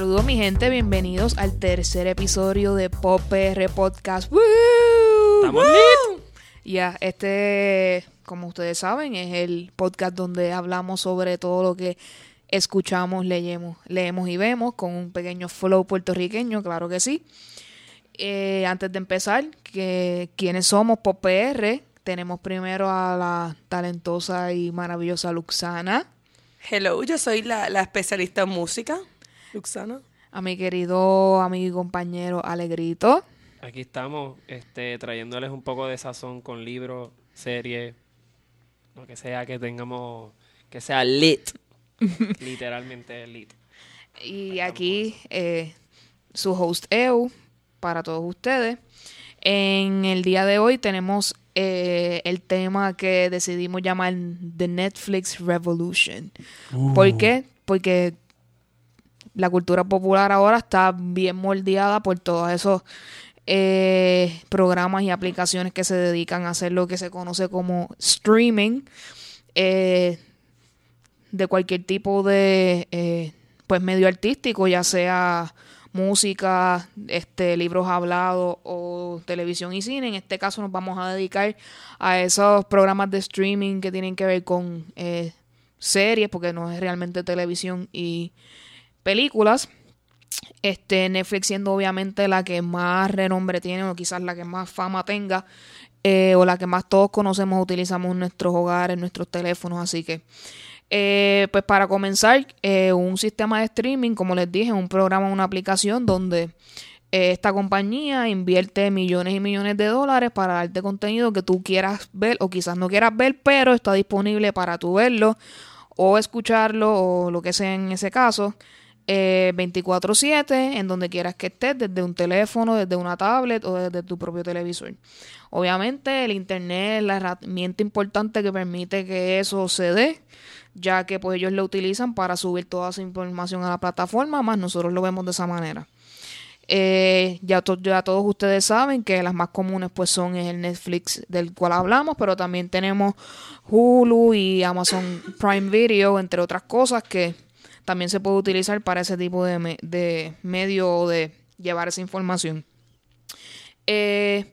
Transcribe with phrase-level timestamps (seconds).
[0.00, 4.32] Saludos mi gente, bienvenidos al tercer episodio de Pop PR Podcast.
[4.32, 4.40] ¡Woo!
[5.42, 6.20] Estamos ¡Woo!
[6.64, 11.98] Ya, este, como ustedes saben, es el podcast donde hablamos sobre todo lo que
[12.48, 17.26] escuchamos, leemos, leemos y vemos con un pequeño flow puertorriqueño, claro que sí.
[18.14, 24.72] Eh, antes de empezar, que quiénes somos Pop PR, tenemos primero a la talentosa y
[24.72, 26.06] maravillosa Luxana,
[26.68, 28.98] Hello, yo soy la, la especialista en música,
[29.52, 30.00] Luxana.
[30.30, 33.24] a mi querido amigo y compañero Alegrito.
[33.60, 37.94] Aquí estamos este, trayéndoles un poco de sazón con libros, series,
[38.94, 40.32] lo que sea que tengamos,
[40.70, 41.50] que sea lit.
[42.40, 43.52] Literalmente lit.
[44.24, 45.74] Y aquí eh,
[46.32, 47.30] su host EU
[47.80, 48.78] para todos ustedes.
[49.42, 54.14] En el día de hoy tenemos eh, el tema que decidimos llamar
[54.56, 56.30] The Netflix Revolution.
[56.94, 57.44] ¿Por qué?
[57.64, 58.14] Porque
[59.40, 62.82] la cultura popular ahora está bien moldeada por todos esos
[63.46, 68.82] eh, programas y aplicaciones que se dedican a hacer lo que se conoce como streaming
[69.54, 70.18] eh,
[71.32, 73.32] de cualquier tipo de eh,
[73.66, 75.54] pues medio artístico, ya sea
[75.92, 80.08] música, este, libros hablados o televisión y cine.
[80.08, 81.56] En este caso nos vamos a dedicar
[81.98, 84.86] a esos programas de streaming que tienen que ver con
[85.80, 88.32] series, porque no es realmente televisión y
[89.10, 89.68] películas.
[90.62, 95.04] Este, Netflix siendo obviamente la que más renombre tiene o quizás la que más fama
[95.04, 95.44] tenga
[96.04, 100.04] eh, o la que más todos conocemos, utilizamos en nuestros hogares, en nuestros teléfonos, así
[100.04, 100.22] que
[100.90, 105.44] eh, pues para comenzar, eh, un sistema de streaming, como les dije, un programa, una
[105.44, 106.50] aplicación donde
[107.10, 112.36] esta compañía invierte millones y millones de dólares para darte contenido que tú quieras ver
[112.38, 115.36] o quizás no quieras ver, pero está disponible para tú verlo
[115.96, 118.54] o escucharlo o lo que sea en ese caso.
[119.12, 124.04] Eh, 24/7 en donde quieras que estés, desde un teléfono, desde una tablet o desde
[124.04, 124.94] tu propio televisor.
[125.50, 130.20] Obviamente el internet es la herramienta importante que permite que eso se dé,
[130.74, 134.58] ya que pues ellos lo utilizan para subir toda esa información a la plataforma, más
[134.58, 135.88] nosotros lo vemos de esa manera.
[136.68, 141.52] Eh, ya, ya todos ustedes saben que las más comunes pues son el Netflix del
[141.52, 143.14] cual hablamos, pero también tenemos
[143.68, 147.34] Hulu y Amazon Prime Video, entre otras cosas que
[147.84, 152.64] también se puede utilizar para ese tipo de, de medio de llevar esa información.
[153.86, 154.52] Eh,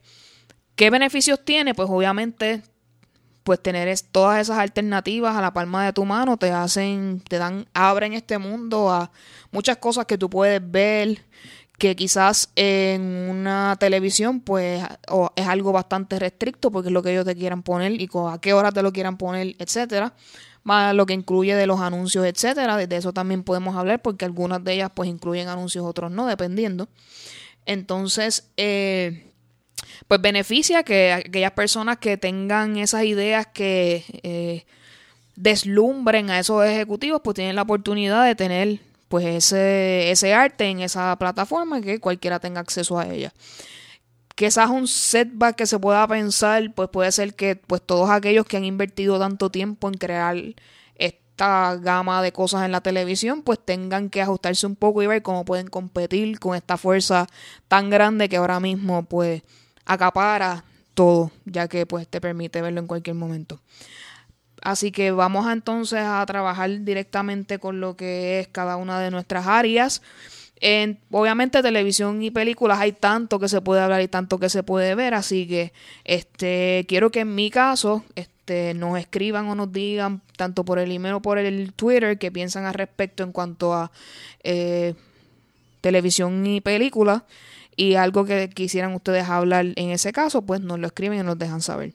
[0.75, 1.73] ¿Qué beneficios tiene?
[1.73, 2.61] Pues obviamente
[3.47, 7.65] pues tener todas esas alternativas a la palma de tu mano te hacen, te dan,
[7.73, 9.09] abren este mundo a
[9.51, 11.23] muchas cosas que tú puedes ver,
[11.77, 17.11] que quizás en una televisión pues o es algo bastante restricto porque es lo que
[17.11, 20.13] ellos te quieran poner y a qué hora te lo quieran poner, etcétera.
[20.93, 22.75] Lo que incluye de los anuncios, etcétera.
[22.75, 26.89] De eso también podemos hablar porque algunas de ellas pues incluyen anuncios, otros no, dependiendo.
[27.65, 29.31] Entonces, eh,
[30.07, 34.65] pues beneficia que aquellas personas que tengan esas ideas que eh,
[35.35, 40.81] deslumbren a esos ejecutivos, pues tienen la oportunidad de tener pues ese, ese arte en
[40.81, 43.33] esa plataforma que cualquiera tenga acceso a ella.
[44.37, 48.55] Quizás un setback que se pueda pensar, pues puede ser que pues todos aquellos que
[48.55, 50.37] han invertido tanto tiempo en crear
[50.93, 55.23] esta gama de cosas en la televisión, pues tengan que ajustarse un poco y ver
[55.23, 57.25] cómo pueden competir con esta fuerza
[57.67, 59.41] tan grande que ahora mismo pues
[59.85, 63.59] acapara todo, ya que pues te permite verlo en cualquier momento.
[64.61, 69.47] Así que vamos entonces a trabajar directamente con lo que es cada una de nuestras
[69.47, 70.03] áreas.
[70.59, 74.63] En, obviamente televisión y películas hay tanto que se puede hablar y tanto que se
[74.63, 75.71] puede ver, así que
[76.03, 80.91] este quiero que en mi caso este nos escriban o nos digan tanto por el
[80.91, 83.91] email o por el Twitter qué piensan al respecto en cuanto a
[84.43, 84.95] eh,
[85.81, 87.21] televisión y películas
[87.75, 91.37] y algo que quisieran ustedes hablar en ese caso, pues nos lo escriben y nos
[91.37, 91.93] dejan saber.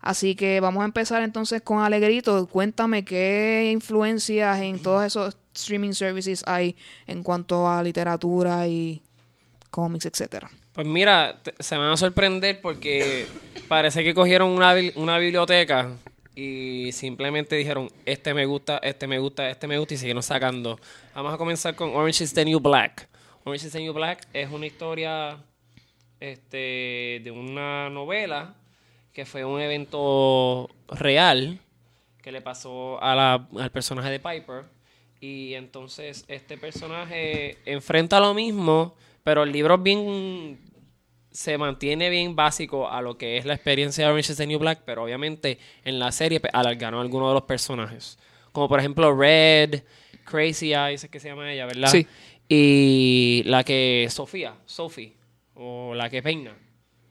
[0.00, 2.46] Así que vamos a empezar entonces con Alegrito.
[2.46, 6.76] Cuéntame qué influencias en todos esos streaming services hay
[7.06, 9.02] en cuanto a literatura y
[9.70, 10.50] cómics, etcétera.
[10.72, 13.26] Pues mira, se van a sorprender porque
[13.68, 15.90] parece que cogieron una biblioteca
[16.34, 20.78] y simplemente dijeron, este me gusta, este me gusta, este me gusta y siguieron sacando.
[21.14, 23.08] Vamos a comenzar con Orange is the New Black.
[23.44, 25.38] Orange is the New Black es una historia
[26.20, 28.54] este, de una novela
[29.12, 31.58] que fue un evento real
[32.22, 34.64] que le pasó a la- al personaje de Piper.
[35.20, 38.94] Y entonces este personaje enfrenta lo mismo,
[39.24, 40.58] pero el libro es bien
[41.30, 44.58] se mantiene bien básico a lo que es la experiencia de Orange is the New
[44.58, 48.18] Black, pero obviamente en la serie pues, alargaron algunos de los personajes.
[48.52, 49.82] Como por ejemplo Red,
[50.24, 51.88] Crazy Eyes, es que se llama ella, ¿verdad?
[51.90, 52.06] Sí.
[52.48, 55.14] Y la que Sofía, Sophie,
[55.54, 56.56] o la que peina.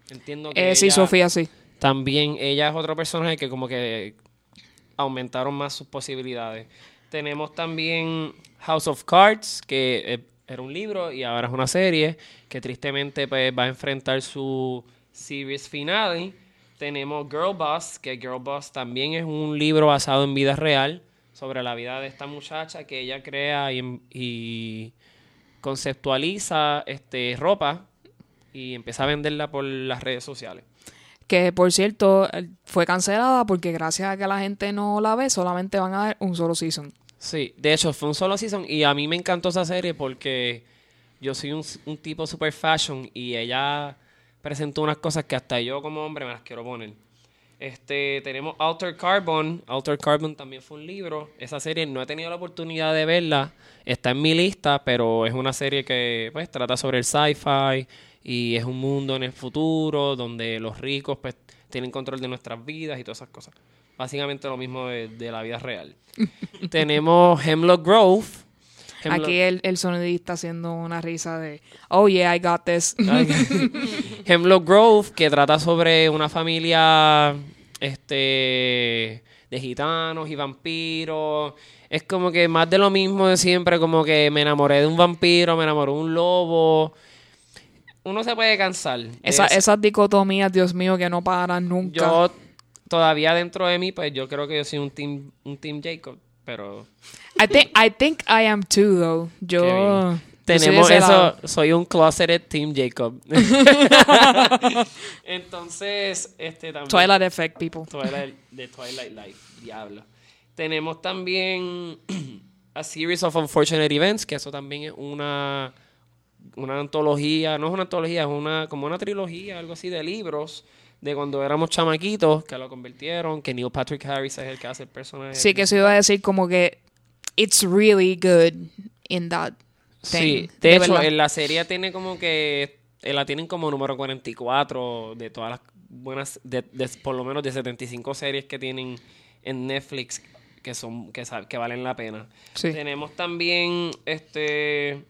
[0.10, 1.48] Entiendo que Eh, sí, ella- Sofía, sí.
[1.80, 4.16] También ella es otro personaje que como que
[4.98, 6.68] aumentaron más sus posibilidades.
[7.10, 12.18] Tenemos también House of Cards, que eh, era un libro y ahora es una serie,
[12.50, 16.34] que tristemente pues, va a enfrentar su series finale.
[16.78, 21.02] Tenemos Girl Boss, que Girl Boss también es un libro basado en vida real
[21.34, 24.94] sobre la vida de esta muchacha que ella crea y, y
[25.62, 27.86] conceptualiza este, ropa
[28.54, 30.64] y empieza a venderla por las redes sociales.
[31.28, 35.30] Que por cierto, eh, fue cancelada porque gracias a que la gente no la ve,
[35.30, 36.94] solamente van a dar un solo season.
[37.18, 40.64] Sí, de hecho fue un solo season y a mí me encantó esa serie porque
[41.20, 43.98] yo soy un, tipo super fashion y ella
[44.42, 46.94] presentó unas cosas que hasta yo como hombre me las quiero poner.
[47.60, 49.64] Este, tenemos Alter Carbon.
[49.66, 51.32] Alter Carbon también fue un libro.
[51.40, 53.52] Esa serie no he tenido la oportunidad de verla.
[53.84, 57.88] Está en mi lista, pero es una serie que pues trata sobre el sci-fi
[58.30, 61.36] y es un mundo en el futuro donde los ricos pues
[61.70, 63.54] tienen control de nuestras vidas y todas esas cosas.
[63.98, 65.96] Básicamente lo mismo de, de la vida real.
[66.70, 68.26] Tenemos Hemlock Grove.
[69.04, 72.96] Hemlock- Aquí el, el sonidista haciendo una risa de, oh yeah, I got this.
[74.26, 77.34] Hemlock Grove, que trata sobre una familia
[77.80, 81.54] este de gitanos y vampiros.
[81.90, 84.98] Es como que más de lo mismo de siempre, como que me enamoré de un
[84.98, 86.94] vampiro, me enamoré de un lobo.
[88.08, 89.02] Uno se puede cansar.
[89.22, 92.00] Esa- esas dicotomías, Dios mío, que no paran nunca.
[92.00, 92.32] Yo
[92.88, 96.18] todavía dentro de mí, pues yo creo que yo soy un team, un team Jacob,
[96.46, 96.88] pero
[97.38, 99.30] I think, I think I am too, though.
[99.42, 100.18] Yo.
[100.46, 101.38] Tenemos eso, lado.
[101.44, 103.16] soy un closeted Team Jacob.
[105.26, 106.88] Entonces, este también.
[106.90, 107.82] Twilight Effect, people.
[107.90, 110.04] Twilight, de Twilight Life, diablo.
[110.56, 111.98] Tenemos también
[112.74, 115.74] A Series of Unfortunate Events, que eso también es una,
[116.56, 120.66] una antología, no es una antología, es una como una trilogía, algo así de libros
[121.02, 124.84] de cuando éramos chamaquitos, que lo convirtieron, que Neil Patrick Harris es el que hace
[124.84, 125.36] el personaje.
[125.36, 126.80] Sí, que se iba a decir como que
[127.36, 128.54] it's really good
[129.08, 129.54] in that
[130.02, 130.20] thing.
[130.20, 131.06] Sí, de, hecho, verdad.
[131.06, 132.80] en la serie tiene como que.
[133.04, 135.60] eh, la tienen como número 44 de todas las
[135.90, 136.40] buenas.
[136.44, 138.96] De, de- por lo menos de 75 series que tienen
[139.44, 140.22] en Netflix
[140.64, 142.28] que son que, que valen la pena.
[142.56, 142.72] Sí.
[142.74, 145.06] Tenemos también este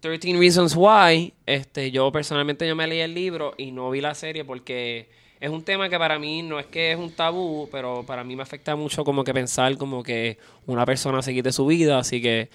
[0.00, 1.32] 13 Reasons Why.
[1.46, 5.08] Este, yo personalmente yo me leí el libro y no vi la serie porque
[5.40, 8.36] es un tema que para mí no es que es un tabú, pero para mí
[8.36, 12.22] me afecta mucho como que pensar como que una persona se quite su vida, así
[12.22, 12.48] que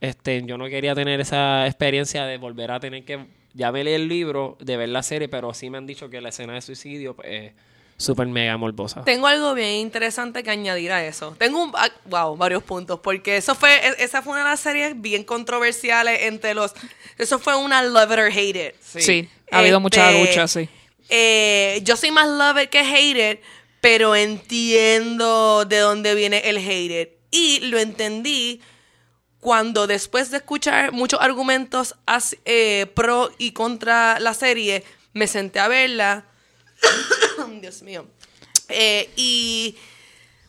[0.00, 3.94] este yo no quería tener esa experiencia de volver a tener que ya me leí
[3.94, 6.60] el libro, de ver la serie, pero sí me han dicho que la escena de
[6.60, 7.52] suicidio es
[7.96, 9.04] súper mega morbosa.
[9.04, 11.34] Tengo algo bien interesante que añadir a eso.
[11.38, 14.60] Tengo un, ah, wow, varios puntos, porque eso fue, e- esa fue una de las
[14.60, 16.72] series bien controversiales entre los,
[17.18, 18.74] eso fue una love it or hate it.
[18.80, 20.68] Sí, ha habido mucha Este, lucha, sí.
[21.08, 23.40] Eh, yo soy más love it que hate it,
[23.80, 27.08] pero entiendo de dónde viene el hate it.
[27.30, 28.60] Y lo entendí
[29.40, 35.60] cuando después de escuchar muchos argumentos as- eh, pro y contra la serie, me senté
[35.60, 36.24] a verla.
[37.60, 38.06] Dios mío.
[38.68, 39.76] Eh, y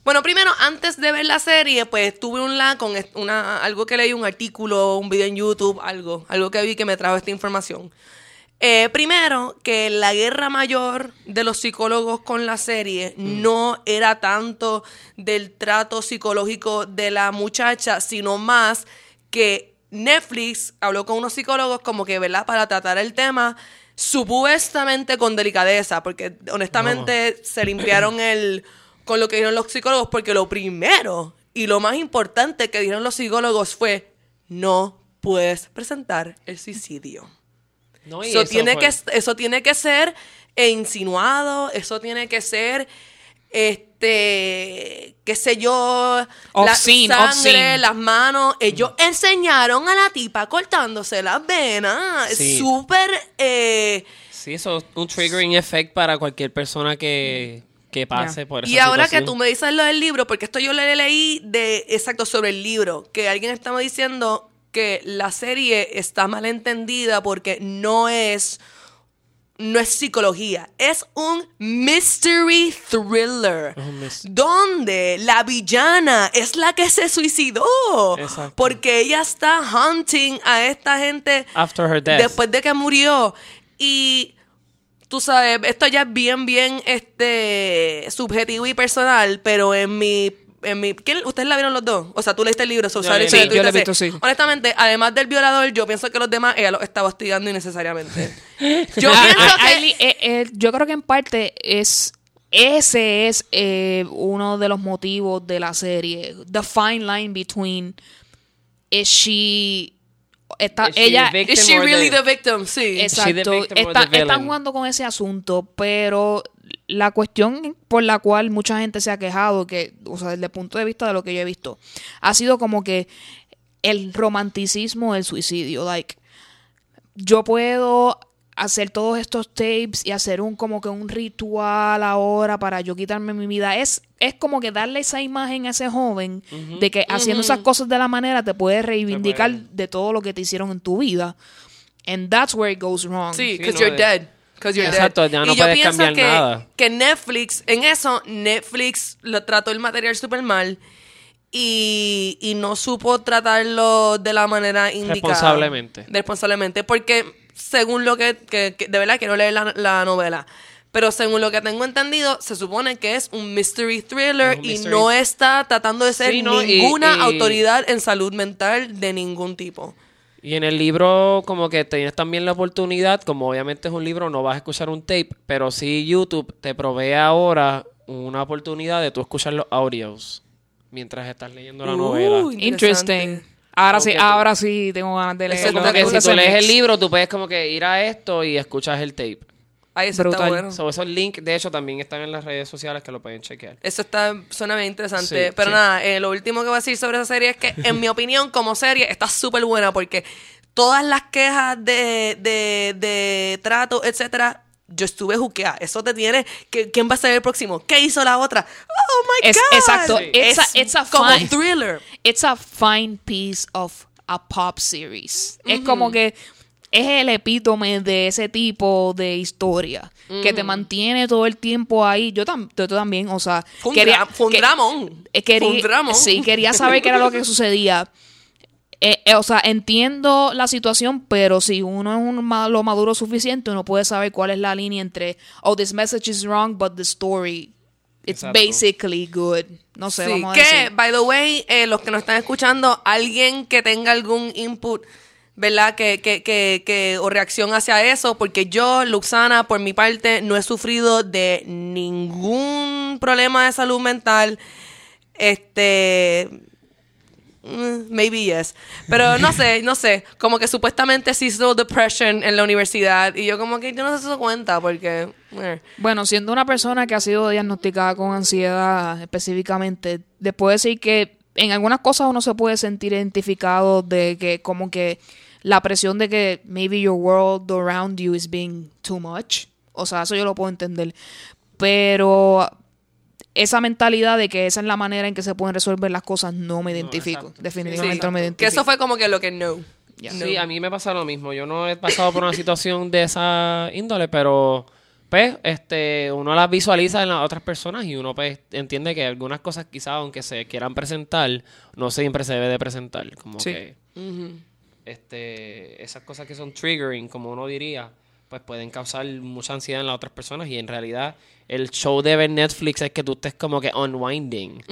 [0.04, 3.98] bueno, primero, antes de ver la serie, pues tuve un la con una, algo que
[3.98, 7.32] leí, un artículo, un video en YouTube, algo, algo que vi que me trajo esta
[7.32, 7.92] información.
[8.60, 14.84] Eh, primero, que la guerra mayor de los psicólogos con la serie no era tanto
[15.18, 18.86] del trato psicológico de la muchacha, sino más
[19.30, 22.46] que Netflix habló con unos psicólogos como que, ¿verdad?
[22.46, 23.58] Para tratar el tema
[23.96, 28.64] supuestamente con delicadeza, porque honestamente se limpiaron el
[29.04, 33.04] con lo que dijeron los psicólogos, porque lo primero y lo más importante que dijeron
[33.04, 34.14] los psicólogos fue
[34.48, 37.30] no puedes presentar el suicidio.
[38.06, 40.14] No, y Eso, eso tiene fue- que, eso tiene que ser
[40.56, 42.88] insinuado, eso tiene que ser,
[43.56, 47.78] este, qué sé yo, Obscene, la sangre, obscene.
[47.78, 48.56] las manos.
[48.60, 52.30] Ellos enseñaron a la tipa cortándose las venas.
[52.34, 52.58] Sí.
[52.58, 58.66] Súper, eh, Sí, eso es un triggering effect para cualquier persona que, que pase por
[58.66, 61.42] esa Y ahora que tú me dices lo del libro, porque esto yo le leí
[61.44, 67.24] de exacto sobre el libro, que alguien estaba diciendo que la serie está mal entendida
[67.24, 68.60] porque no es
[69.58, 73.74] no es psicología, es un mystery thriller.
[74.24, 77.66] Donde la villana es la que se suicidó.
[78.18, 78.54] Exacto.
[78.56, 82.22] Porque ella está hunting a esta gente After her death.
[82.22, 83.34] después de que murió.
[83.78, 84.36] Y
[85.08, 90.34] tú sabes, esto ya es bien, bien este subjetivo y personal, pero en mi,
[90.66, 92.08] en mi ¿quién- ¿Ustedes la vieron los dos?
[92.14, 94.12] O sea, tú leíste el libro, so, so, Sí, yo lo he visto, sí.
[94.22, 98.34] Honestamente, además del violador, yo pienso que los demás ella los está hostigando innecesariamente.
[98.98, 99.90] Yo Ah, pienso ah, que...
[100.00, 102.14] Eh, eh, yo creo que en parte es
[102.52, 106.36] ese es eh, uno de los motivos de la serie.
[106.50, 107.96] The fine line between
[108.90, 109.94] is she
[110.60, 112.66] está Is she ella victim Is she really the- the victim?
[112.66, 113.00] Sí.
[113.02, 116.44] exacto She está- están jugando con ese asunto, pero
[116.88, 120.52] la cuestión por la cual mucha gente se ha quejado que, o sea, desde el
[120.52, 121.78] punto de vista de lo que yo he visto,
[122.22, 123.08] ha sido como que
[123.82, 126.16] el romanticismo del suicidio, like
[127.16, 128.20] yo puedo
[128.56, 133.34] hacer todos estos tapes y hacer un como que un ritual ahora para yo quitarme
[133.34, 133.76] mi vida.
[133.78, 136.42] Es, es como que darle esa imagen a ese joven
[136.80, 139.64] de que haciendo esas cosas de la manera te puedes reivindicar puede.
[139.72, 141.36] de todo lo que te hicieron en tu vida.
[142.08, 143.34] And that's where it goes wrong.
[143.34, 144.28] Sí, Sí, because no, you're de- dead.
[144.60, 145.32] 'Cause you're Exacto, dead.
[145.32, 146.68] ya no y yo puedes pienso cambiar que, nada.
[146.78, 150.78] que Netflix, en eso, Netflix lo trató el material súper mal
[151.52, 155.14] y, y no supo tratarlo de la manera indicada.
[155.14, 156.06] Responsablemente.
[156.10, 156.84] Responsablemente.
[156.86, 160.46] Porque según lo que, que- que- de verdad quiero leer la, la novela.
[160.92, 164.68] Pero según lo que tengo entendido, se supone que es un mystery thriller un y
[164.78, 169.00] mystery- no está tratando de ser Sí, no, y- ninguna y- autoridad en salud mental
[169.00, 169.94] de ningún tipo.
[170.42, 174.30] Y en el libro, como que tienes también la oportunidad, como obviamente es un libro,
[174.30, 179.10] no vas a escuchar un tape, pero sí YouTube te provee ahora una oportunidad de
[179.10, 180.44] tú escuchar los audios
[180.92, 182.44] mientras estás leyendo la Uh, novela.
[182.58, 183.42] Interesting.
[183.76, 186.60] Ahora sí, ahora sí tengo ganas de está Como que si tú lees mix.
[186.64, 189.40] el libro, tú puedes como que ir a esto y escuchas el tape.
[189.94, 190.40] Ahí eso Brutal.
[190.42, 190.72] está bueno.
[190.74, 193.78] So, esos links, de hecho, también están en las redes sociales que lo pueden chequear.
[193.82, 195.48] Eso está, suena bien interesante.
[195.48, 195.74] Sí, Pero sí.
[195.74, 198.10] nada, eh, lo último que voy a decir sobre esa serie es que, en mi
[198.10, 200.26] opinión, como serie, está súper buena porque
[200.74, 205.78] todas las quejas de, de, de trato, etcétera, yo estuve juqueada.
[205.80, 206.46] Eso te tiene.
[206.70, 207.80] que ¿Quién va a ser el próximo?
[207.86, 208.66] ¿Qué hizo la otra?
[208.88, 209.78] ¡Oh my Es- God!
[209.78, 210.18] exacto.
[210.20, 210.26] Sí.
[210.34, 212.02] It's a- es it's a como fine- thriller.
[212.24, 215.60] It's a fine piece of a pop series.
[215.66, 216.34] Es como que
[216.92, 220.12] es el epítome de ese tipo de historia
[220.42, 222.32] que te mantiene todo el tiempo ahí.
[222.32, 224.58] Yo, tam- yo también, o sea, Fue un, quería- un que-
[225.34, 226.16] eh, quería- Fue un dramón.
[226.16, 228.10] Sí, quería saber qué era lo que sucedía.
[229.02, 233.14] Eh, eh, o sea, entiendo la situación, pero si uno es un ma- lo maduro
[233.14, 236.96] suficiente, uno puede saber cuál es la línea entre, oh, this message is wrong, but
[236.96, 237.74] the story,
[238.24, 238.60] it's Exacto.
[238.60, 239.66] basically good.
[239.98, 240.92] No sé, Sí, vamos a que, decir.
[240.96, 245.04] by the way, eh, los que nos están escuchando, alguien que tenga algún input,
[245.58, 245.96] ¿verdad?
[245.96, 250.56] Que, que, que, que, o reacción hacia eso, porque yo, Luxana, por mi parte, no
[250.58, 254.58] he sufrido de ningún problema de salud mental.
[255.38, 256.50] Este.
[257.66, 258.76] Mm, Maybe yes.
[259.10, 260.24] Pero no sé, no sé.
[260.38, 263.36] Como que supuestamente hizo depression en la universidad.
[263.36, 265.30] Y yo, como que yo no si eso cuenta, porque.
[265.52, 265.82] eh.
[265.98, 271.38] Bueno, siendo una persona que ha sido diagnosticada con ansiedad específicamente, les puedo decir que
[271.56, 275.20] en algunas cosas uno se puede sentir identificado de que como que
[275.62, 279.66] la presión de que maybe your world around you is being too much.
[279.94, 281.16] O sea, eso yo lo puedo entender.
[281.78, 282.70] Pero
[283.56, 286.54] esa mentalidad de que esa es la manera en que se pueden resolver las cosas
[286.54, 287.54] no me identifico.
[287.58, 288.60] Definitivamente Sí, no me identifico.
[288.60, 289.80] que eso fue como que lo que no.
[290.18, 291.52] Sí, a mí me pasa lo mismo.
[291.54, 294.86] Yo no he pasado por una situación de esa índole, pero
[295.30, 299.60] pues este uno las visualiza en las otras personas y uno pues entiende que algunas
[299.60, 301.64] cosas quizás aunque se quieran presentar,
[301.96, 303.72] no siempre se debe de presentar, como Sí.
[303.74, 303.96] que
[305.06, 308.10] este esas cosas que son triggering, como uno diría,
[308.50, 311.36] pues pueden causar mucha ansiedad en las otras personas y en realidad
[311.68, 314.84] el show de ver Netflix es que tú estés como que unwinding.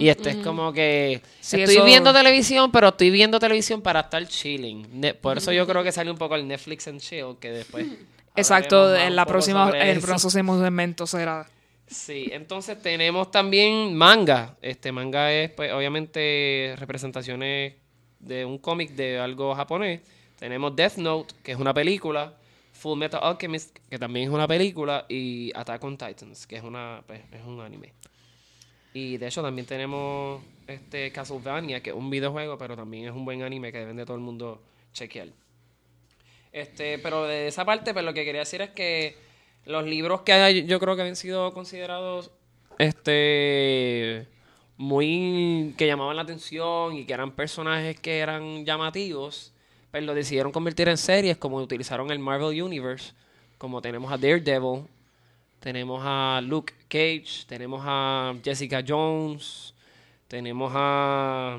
[0.00, 4.26] y estés como que Sí, estoy eso- viendo televisión, pero estoy viendo televisión para estar
[4.26, 4.88] chilling.
[5.00, 7.86] Ne- por eso yo creo que sale un poco el Netflix and chill, que después
[8.36, 11.48] Exacto, en la próxima, el próximo segmento será.
[11.86, 14.56] Sí, entonces tenemos también manga.
[14.62, 17.74] Este manga es, pues, obviamente, representaciones
[18.20, 20.00] de un cómic de algo japonés.
[20.38, 22.34] Tenemos Death Note, que es una película.
[22.72, 25.06] Full Metal Alchemist, que también es una película.
[25.08, 27.92] Y Attack on Titans, que es, una, pues, es un anime.
[28.92, 33.24] Y de hecho también tenemos este Castlevania, que es un videojuego, pero también es un
[33.24, 34.62] buen anime que deben de todo el mundo
[34.92, 35.28] chequear.
[36.52, 39.16] Este, pero de esa parte, pues lo que quería decir es que
[39.64, 42.30] los libros que hay, yo creo que han sido considerados
[42.78, 44.26] este
[44.76, 49.52] muy que llamaban la atención y que eran personajes que eran llamativos,
[49.90, 53.12] pues lo decidieron convertir en series, como utilizaron el Marvel Universe,
[53.58, 54.84] como tenemos a Daredevil,
[55.58, 59.74] tenemos a Luke Cage, tenemos a Jessica Jones,
[60.28, 61.58] tenemos a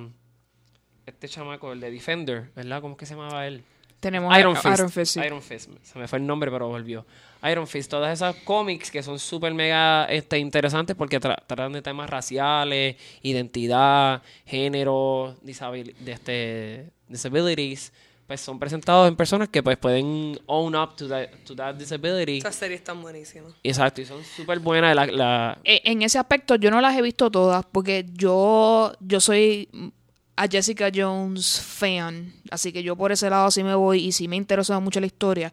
[1.05, 2.81] este chamaco, el de Defender, ¿verdad?
[2.81, 3.63] ¿Cómo es que se llamaba él?
[3.99, 4.75] Tenemos Iron a- Fist.
[4.79, 5.19] Iron Fist, sí.
[5.23, 5.69] Iron Fist.
[5.83, 7.05] Se me fue el nombre, pero volvió.
[7.51, 7.91] Iron Fist.
[7.91, 12.95] Todas esas cómics que son súper mega este, interesantes porque tra- tratan de temas raciales,
[13.21, 17.93] identidad, género, disabil- de este, disabilities.
[18.31, 22.37] Pues son presentados en personas que pues pueden own up to that, to that disability.
[22.37, 23.51] Esas series están buenísimas.
[23.61, 24.95] Exacto, y son súper buenas.
[24.95, 29.19] La, la- Eh, En ese aspecto yo no las he visto todas porque yo, yo
[29.19, 29.67] soy
[30.37, 34.29] a Jessica Jones fan, así que yo por ese lado sí me voy y sí
[34.29, 35.51] me interesa mucho la historia.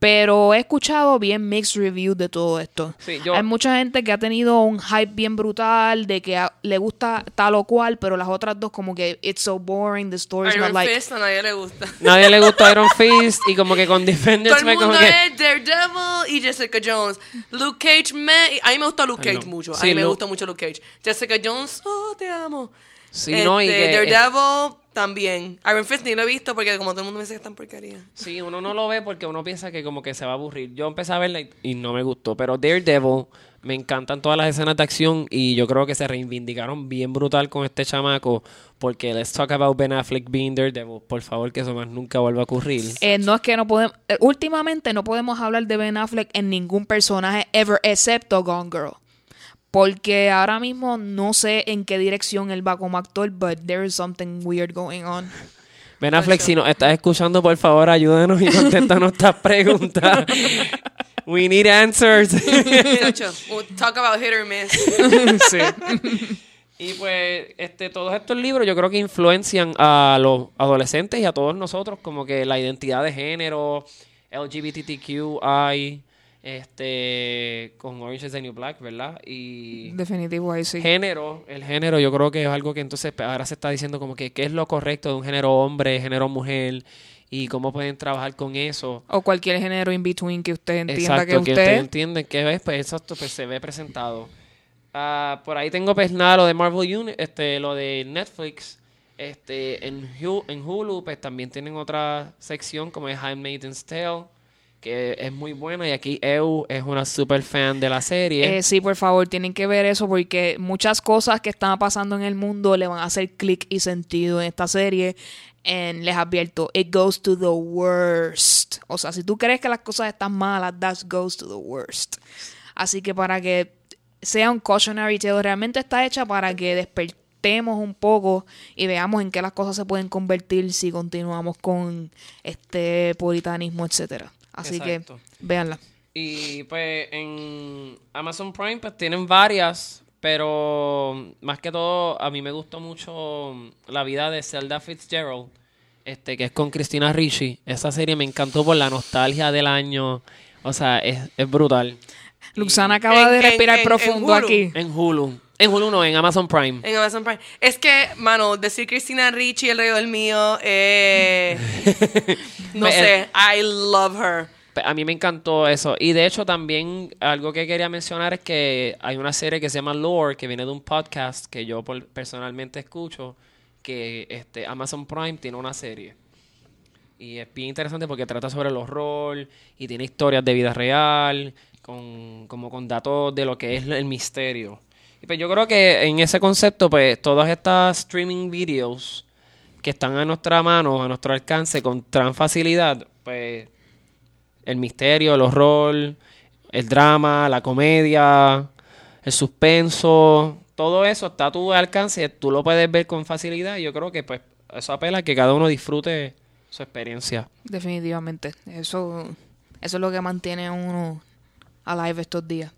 [0.00, 2.94] Pero he escuchado bien mixed reviews de todo esto.
[2.98, 6.54] Sí, yo- Hay mucha gente que ha tenido un hype bien brutal de que a-
[6.62, 10.16] le gusta tal o cual, pero las otras dos como que it's so boring, the
[10.18, 10.94] story's Iron not like...
[10.94, 11.86] Fist a nadie le gusta.
[12.00, 15.06] nadie le gusta Iron Fist y como que con Defenders Todo me el como mundo
[15.06, 15.26] que...
[15.26, 17.20] es Daredevil y Jessica Jones.
[17.50, 18.32] Luke Cage me...
[18.62, 19.50] A mí me gusta Luke Ay, Cage no.
[19.54, 19.74] mucho.
[19.76, 20.80] A mí me Luke- gusta mucho Luke Cage.
[21.04, 22.72] Jessica Jones, oh, te amo.
[23.10, 25.58] Sí, no, y Este, que- Daredevil también.
[25.70, 27.42] Iron Fist ni lo he visto porque como todo el mundo me dice que es
[27.42, 28.04] tan porquería.
[28.14, 30.74] Sí, uno no lo ve porque uno piensa que como que se va a aburrir.
[30.74, 33.26] Yo empecé a verla y, y no me gustó, pero Daredevil
[33.62, 37.50] me encantan todas las escenas de acción y yo creo que se reivindicaron bien brutal
[37.50, 38.42] con este chamaco
[38.78, 41.00] porque let's talk about Ben Affleck being Daredevil.
[41.06, 42.82] Por favor, que eso más nunca vuelva a ocurrir.
[43.00, 43.94] Eh, no es que no podemos...
[44.08, 48.94] eh, últimamente no podemos hablar de Ben Affleck en ningún personaje ever, excepto Gone Girl.
[49.70, 53.94] Porque ahora mismo no sé en qué dirección él va como actor, but there is
[53.94, 55.30] something weird going on.
[56.00, 60.24] Ben Affleck, si nos estás escuchando, por favor, ayúdanos y contéstanos estas preguntas.
[61.26, 62.32] We need answers.
[63.48, 64.72] We'll talk about hit or miss.
[66.80, 71.32] Y pues, este, todos estos libros yo creo que influencian a los adolescentes y a
[71.32, 73.84] todos nosotros, como que la identidad de género,
[74.32, 76.02] LGBTQI,
[76.42, 79.20] este, con Orange is the New Black, ¿verdad?
[79.24, 80.80] Y Definitivo ahí sí.
[80.80, 83.98] género, el género yo creo que es algo que entonces pues, ahora se está diciendo
[83.98, 86.82] como que qué es lo correcto de un género hombre, género mujer,
[87.30, 89.04] y cómo pueden trabajar con eso.
[89.08, 91.52] O cualquier género in between que usted entienda Exacto, que que usted...
[91.52, 94.28] ustedes entienden que ves, pues exacto, pues se ve presentado.
[94.92, 98.78] Ah, por ahí tengo pues nada lo de Marvel Uni este, lo de Netflix.
[99.16, 104.24] Este, en, Hu- en Hulu, pues también tienen otra sección como es Handmaid's Tale,
[104.80, 105.88] que es muy buena.
[105.88, 108.58] Y aquí Eu es una super fan de la serie.
[108.58, 112.22] Eh, sí, por favor, tienen que ver eso porque muchas cosas que están pasando en
[112.22, 115.16] el mundo le van a hacer clic y sentido en esta serie.
[115.62, 118.78] En, les advierto, it goes to the worst.
[118.86, 122.16] O sea, si tú crees que las cosas están malas, that goes to the worst.
[122.74, 123.72] Así que para que
[124.22, 129.30] sea un cautionary tale, realmente está hecha para que despertemos un poco y veamos en
[129.30, 132.10] qué las cosas se pueden convertir si continuamos con
[132.42, 134.32] este puritanismo, etcétera.
[134.52, 135.16] Así Exacto.
[135.16, 135.78] que véanla.
[136.12, 142.50] Y pues en Amazon Prime pues tienen varias, pero más que todo a mí me
[142.50, 143.54] gustó mucho
[143.86, 145.46] la vida de Zelda Fitzgerald,
[146.04, 147.60] este que es con Christina Ricci.
[147.66, 150.22] Esa serie me encantó por la nostalgia del año,
[150.62, 151.96] o sea, es, es brutal.
[152.54, 154.46] Luxana acaba En- de respirar en- en profundo Hulu.
[154.46, 154.70] aquí.
[154.74, 155.40] En Hulu.
[155.60, 156.80] En Hulu no, en Amazon Prime.
[156.82, 157.38] En Amazon Prime.
[157.60, 161.58] Es que, mano, decir Cristina Ricci, el rey del mío, eh,
[162.74, 164.46] no Pues, sé, I love her.
[164.72, 165.96] Pe- A mí me encantó eso.
[165.98, 169.78] Y de hecho también algo que quería mencionar es que hay una serie que se
[169.78, 173.36] llama Lore, que viene de un podcast que yo personalmente escucho,
[173.82, 176.14] que este Amazon Prime tiene una serie.
[177.18, 179.46] Y es bien interesante porque trata sobre el horror
[179.76, 184.06] y tiene historias de vida real, con, como con datos de lo que es el
[184.06, 184.80] misterio.
[185.22, 189.26] Y pues yo creo que en ese concepto, pues todas estas streaming videos
[189.82, 193.68] que están a nuestra mano, a nuestro alcance, con gran facilidad, pues
[194.64, 196.14] el misterio, el horror,
[196.72, 198.68] el drama, la comedia,
[199.22, 203.82] el suspenso, todo eso está a tu alcance, tú lo puedes ver con facilidad y
[203.82, 204.40] yo creo que pues
[204.72, 206.34] eso apela a que cada uno disfrute
[206.70, 207.48] su experiencia.
[207.64, 208.54] Definitivamente.
[208.66, 209.28] Eso,
[209.80, 211.20] eso es lo que mantiene a uno
[211.84, 212.72] alive estos días.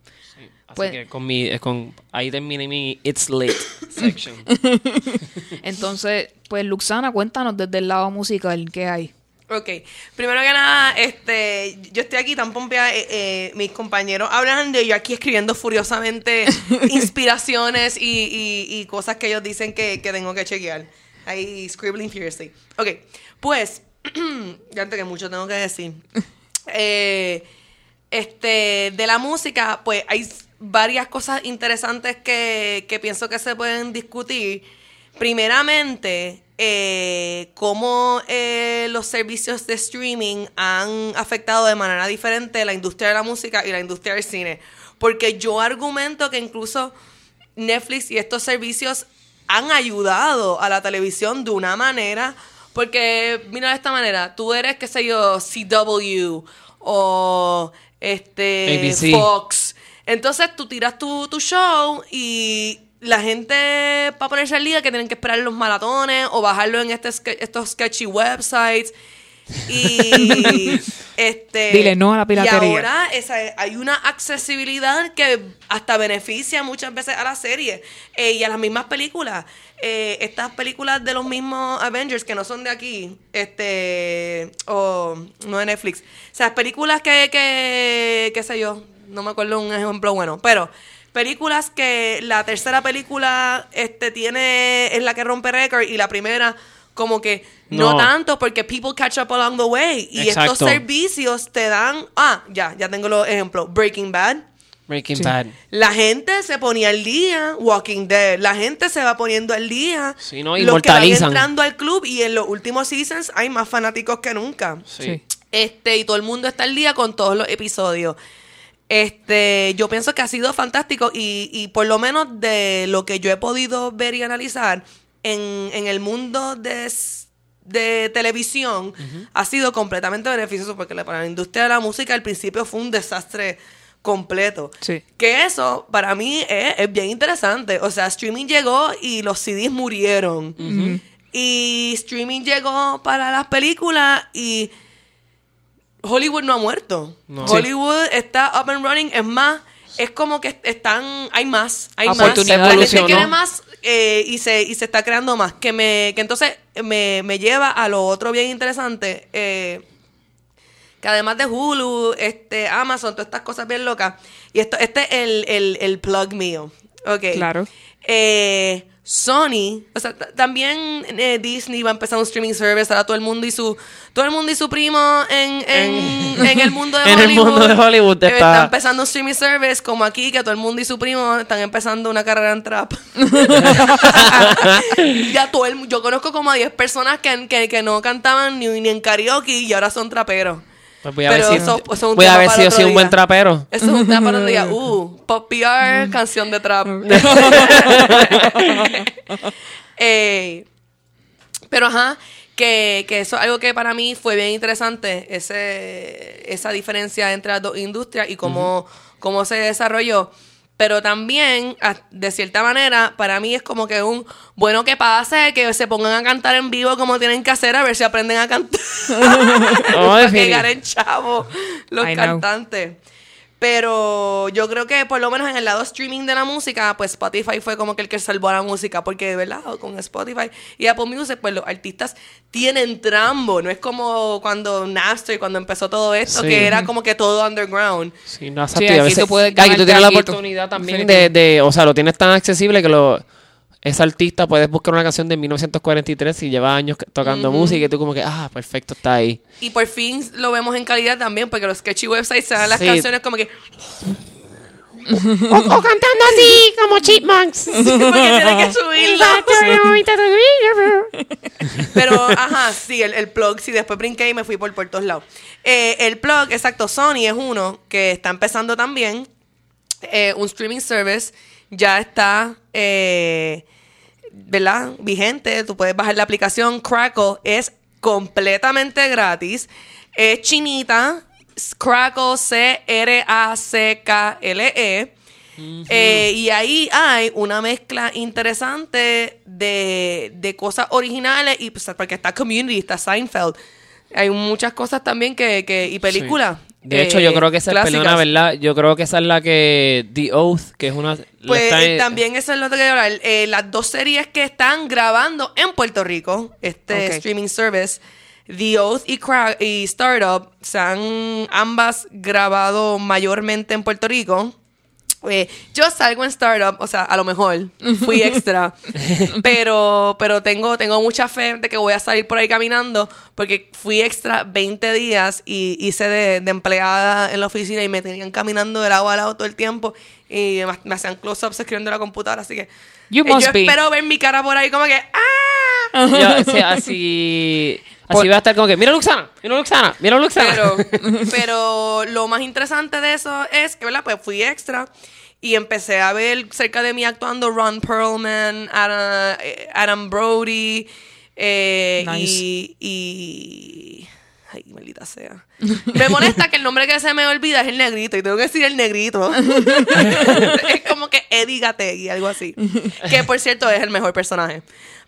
[0.72, 3.52] Así Pues- que con mi, eh, con, ahí terminé mi It's Lit
[3.90, 4.34] section.
[5.62, 9.12] Entonces, pues Luxana, cuéntanos desde el lado musical qué hay.
[9.50, 9.68] Ok,
[10.16, 14.86] primero que nada, este, yo estoy aquí tan pompeada, eh, eh, mis compañeros hablan de
[14.86, 16.46] yo aquí escribiendo furiosamente
[16.90, 20.86] inspiraciones y, y- y cosas que ellos dicen que, que tengo que chequear.
[21.26, 22.50] Ahí scribbling furiously.
[22.78, 22.88] Ok,
[23.40, 23.82] pues,
[24.72, 25.92] ya antes que mucho tengo que decir.
[26.68, 27.44] Eh,
[28.10, 30.26] este, de la música, pues hay
[30.62, 34.62] varias cosas interesantes que, que pienso que se pueden discutir.
[35.18, 43.08] Primeramente, eh, cómo eh, los servicios de streaming han afectado de manera diferente la industria
[43.08, 44.60] de la música y la industria del cine.
[44.98, 46.94] Porque yo argumento que incluso
[47.56, 49.06] Netflix y estos servicios
[49.48, 52.34] han ayudado a la televisión de una manera
[52.72, 56.44] Porque, mira de esta manera, tú eres, qué sé yo, CW
[56.78, 59.10] o este ABC.
[59.10, 59.71] Fox.
[60.12, 65.08] Entonces tú tiras tu, tu show y la gente para ponerse al día que tienen
[65.08, 67.08] que esperar los maratones o bajarlo en este,
[67.42, 68.92] estos sketchy websites.
[69.68, 70.78] Y
[71.16, 72.68] este Dile no a la piratería.
[72.68, 77.82] Y ahora esa- hay una accesibilidad que hasta beneficia muchas veces a la serie
[78.16, 79.44] eh, y a las mismas películas.
[79.82, 85.16] Eh, estas películas de los mismos Avengers que no son de aquí, este, o
[85.48, 86.00] no de Netflix.
[86.00, 90.68] O sea, películas que, que, qué sé yo, no me acuerdo un ejemplo bueno, pero
[91.12, 96.56] películas que la tercera película este tiene es la que rompe récord y la primera
[96.94, 97.96] como que no, No.
[97.98, 100.66] tanto porque people catch up along the way y estos Exacto.
[100.68, 104.38] servicios te dan ah ya ya tengo los ejemplos Breaking Bad
[104.88, 105.22] Breaking Sí.
[105.22, 105.46] Bad.
[105.70, 110.14] la gente se ponía al día Walking Dead la gente se va poniendo al día
[110.18, 110.56] Sí, ¿no?
[110.58, 114.34] los que van entrando al club y en los últimos seasons hay más fanáticos que
[114.34, 115.02] nunca Sí.
[115.04, 115.22] Sí.
[115.50, 118.16] este, y todo el mundo está al día con todos los episodios.
[118.92, 123.20] Este, yo pienso que ha sido fantástico y, y por lo menos de lo que
[123.20, 124.84] yo he podido ver y analizar
[125.22, 126.92] en, en el mundo de,
[127.64, 128.92] de televisión
[129.32, 132.90] ha sido completamente beneficioso porque para la industria de la música al principio fue un
[132.90, 133.56] desastre
[134.02, 134.70] completo.
[134.80, 135.02] Sí.
[135.16, 137.78] Que eso para mí es, es bien interesante.
[137.80, 140.54] O sea, streaming llegó y los CDs murieron.
[141.32, 144.70] Y streaming llegó para las películas y
[146.02, 147.16] Hollywood no ha muerto.
[147.28, 147.44] No.
[147.46, 149.10] Hollywood está up and running.
[149.14, 149.60] Es más,
[149.98, 152.18] es como que están, hay más, hay más.
[152.46, 155.52] La gente quiere más eh, y, se, y se está creando más.
[155.54, 159.28] Que me, que entonces me, me lleva a lo otro bien interesante.
[159.32, 159.82] eh,
[161.00, 164.14] que además de Hulu, este, Amazon, todas estas cosas bien locas.
[164.52, 166.70] Y esto, este es el, el, el plug mío.
[167.04, 167.24] Ok.
[167.34, 167.66] Claro.
[168.06, 173.16] Eh, Sony, o sea, también eh, Disney va a empezar un streaming service, ahora todo
[173.16, 173.76] el mundo y su
[174.12, 177.44] todo el mundo y su primo en, en, en el mundo de En el Hollywood.
[177.46, 180.80] mundo de Hollywood eh, está- empezando un streaming service como aquí, que todo el mundo
[180.80, 182.92] y su primo están empezando una carrera en trap.
[185.32, 188.66] ya todo el, yo conozco como a 10 personas que, que, que no cantaban ni,
[188.80, 190.58] ni en karaoke y ahora son traperos.
[191.02, 192.70] Pues voy a ver Pero si, eso- eso es un voy a ver si yo
[192.70, 193.66] soy un buen trapero.
[193.70, 194.66] Eso es un tema para otro día.
[194.70, 196.86] Uh, pop PR, canción de trap.
[199.98, 200.64] Eh,
[201.68, 202.16] pero ajá,
[202.56, 207.52] que, que eso es algo que para mí fue bien interesante, ese, esa diferencia entre
[207.52, 208.86] las dos industrias y cómo,
[209.20, 210.30] cómo se desarrolló.
[210.82, 215.54] Pero también, a- de cierta manera, para mí es como que un bueno que pase,
[215.54, 218.38] que se pongan a cantar en vivo como tienen que hacer, a ver si aprenden
[218.38, 218.80] a cantar.
[219.08, 219.12] Oh,
[219.92, 221.46] Para que ganen chavo
[221.90, 222.40] los I know.
[223.62, 227.12] Pero yo creo que por lo menos en el lado streaming de la música, pues
[227.12, 230.50] Spotify fue como que el que salvó a la música, porque de verdad, con Spotify
[230.78, 232.16] y Apple Music, pues los artistas
[232.50, 236.48] tienen trambo, no es como cuando Napster, cuando empezó todo esto, Sí.
[236.48, 238.12] que era como que todo underground.
[238.24, 241.28] Sí, no, Sí, aquí a veces- tú puedes aquí tú tienes la oportunidad también de,
[241.28, 243.24] de, o sea, lo tienes tan accesible que lo
[243.82, 247.98] ese artista puedes buscar una canción de 1943 y lleva años tocando música y tú
[247.98, 249.40] como que, ah, perfecto, está ahí.
[249.60, 252.78] Y por fin lo vemos en calidad también, porque los sketchy websites se dan las
[252.78, 252.86] Sí.
[252.86, 253.48] canciones como que...
[255.04, 257.64] O, cantando así, como chipmunks.
[257.72, 259.44] porque tienen que subirla.
[261.94, 265.04] Pero, ajá, sí, el, el plug, sí, después brinqué y me fui por, por todos
[265.04, 265.24] lados.
[265.64, 269.26] Eh, el plug, exacto, Sony es uno que está empezando también.
[270.02, 271.32] eh, un streaming service
[271.70, 273.64] ya está, eh,
[274.46, 274.92] ¿verdad?
[274.98, 275.64] Vigente.
[275.64, 277.36] Tú puedes bajar la aplicación Crackle.
[277.44, 279.68] Es completamente gratis.
[280.14, 281.22] Es chinita.
[281.78, 283.22] Crackle, C-R-A-C-K-L-E.
[285.88, 292.32] Eh, y ahí hay una mezcla interesante de, de cosas originales y pues, porque está
[292.34, 293.54] Community, está Seinfeld.
[294.14, 296.58] Hay muchas cosas también que, que y películas.
[296.84, 298.52] De hecho, eh, yo creo que esa es, perdona, ¿verdad?
[298.54, 301.16] Yo creo que esa es la que, The Oath, que es una...
[301.46, 303.20] Pues está eh, en- también eso es lo que quería hablar.
[303.22, 308.00] Eh, las dos series que están grabando en Puerto Rico, este streaming service,
[308.46, 314.52] The Oath y, Cra- y Startup, se han ambas grabado mayormente en Puerto Rico.
[315.28, 317.68] Eh, yo salgo en Startup, o sea, a lo mejor
[318.04, 318.74] fui extra,
[319.42, 323.70] pero, pero tengo, tengo mucha fe de que voy a salir por ahí caminando porque
[323.72, 328.32] fui extra 20 días y hice de, de empleada en la oficina y me tenían
[328.32, 329.94] caminando de lado a lado todo el tiempo
[330.28, 332.68] y me, me hacían close-ups escribiendo en la computadora, así que
[333.10, 333.64] You eh, must yo be.
[333.64, 336.06] espero ver mi cara por ahí como que ¡ah!
[336.06, 337.80] Yo, o sea, así...
[338.18, 340.50] Así va a estar como que, mira Luxana, mira Luxana, mira Luxana.
[340.50, 340.76] Pero,
[341.30, 344.02] pero lo más interesante de eso es que, ¿verdad?
[344.04, 344.86] Pues fui extra
[345.40, 350.86] y empecé a ver cerca de mí actuando Ron Perlman, Adam, eh, Adam Brody,
[351.36, 352.32] Eh, Nice.
[352.32, 354.08] y, y.
[354.52, 355.46] Ay, maldita sea.
[355.94, 358.42] Me molesta que el nombre que se me olvida es el negrito y tengo que
[358.42, 359.32] decir el negrito.
[360.68, 362.54] es como que Eddie Gategui, algo así.
[363.08, 364.62] Que por cierto es el mejor personaje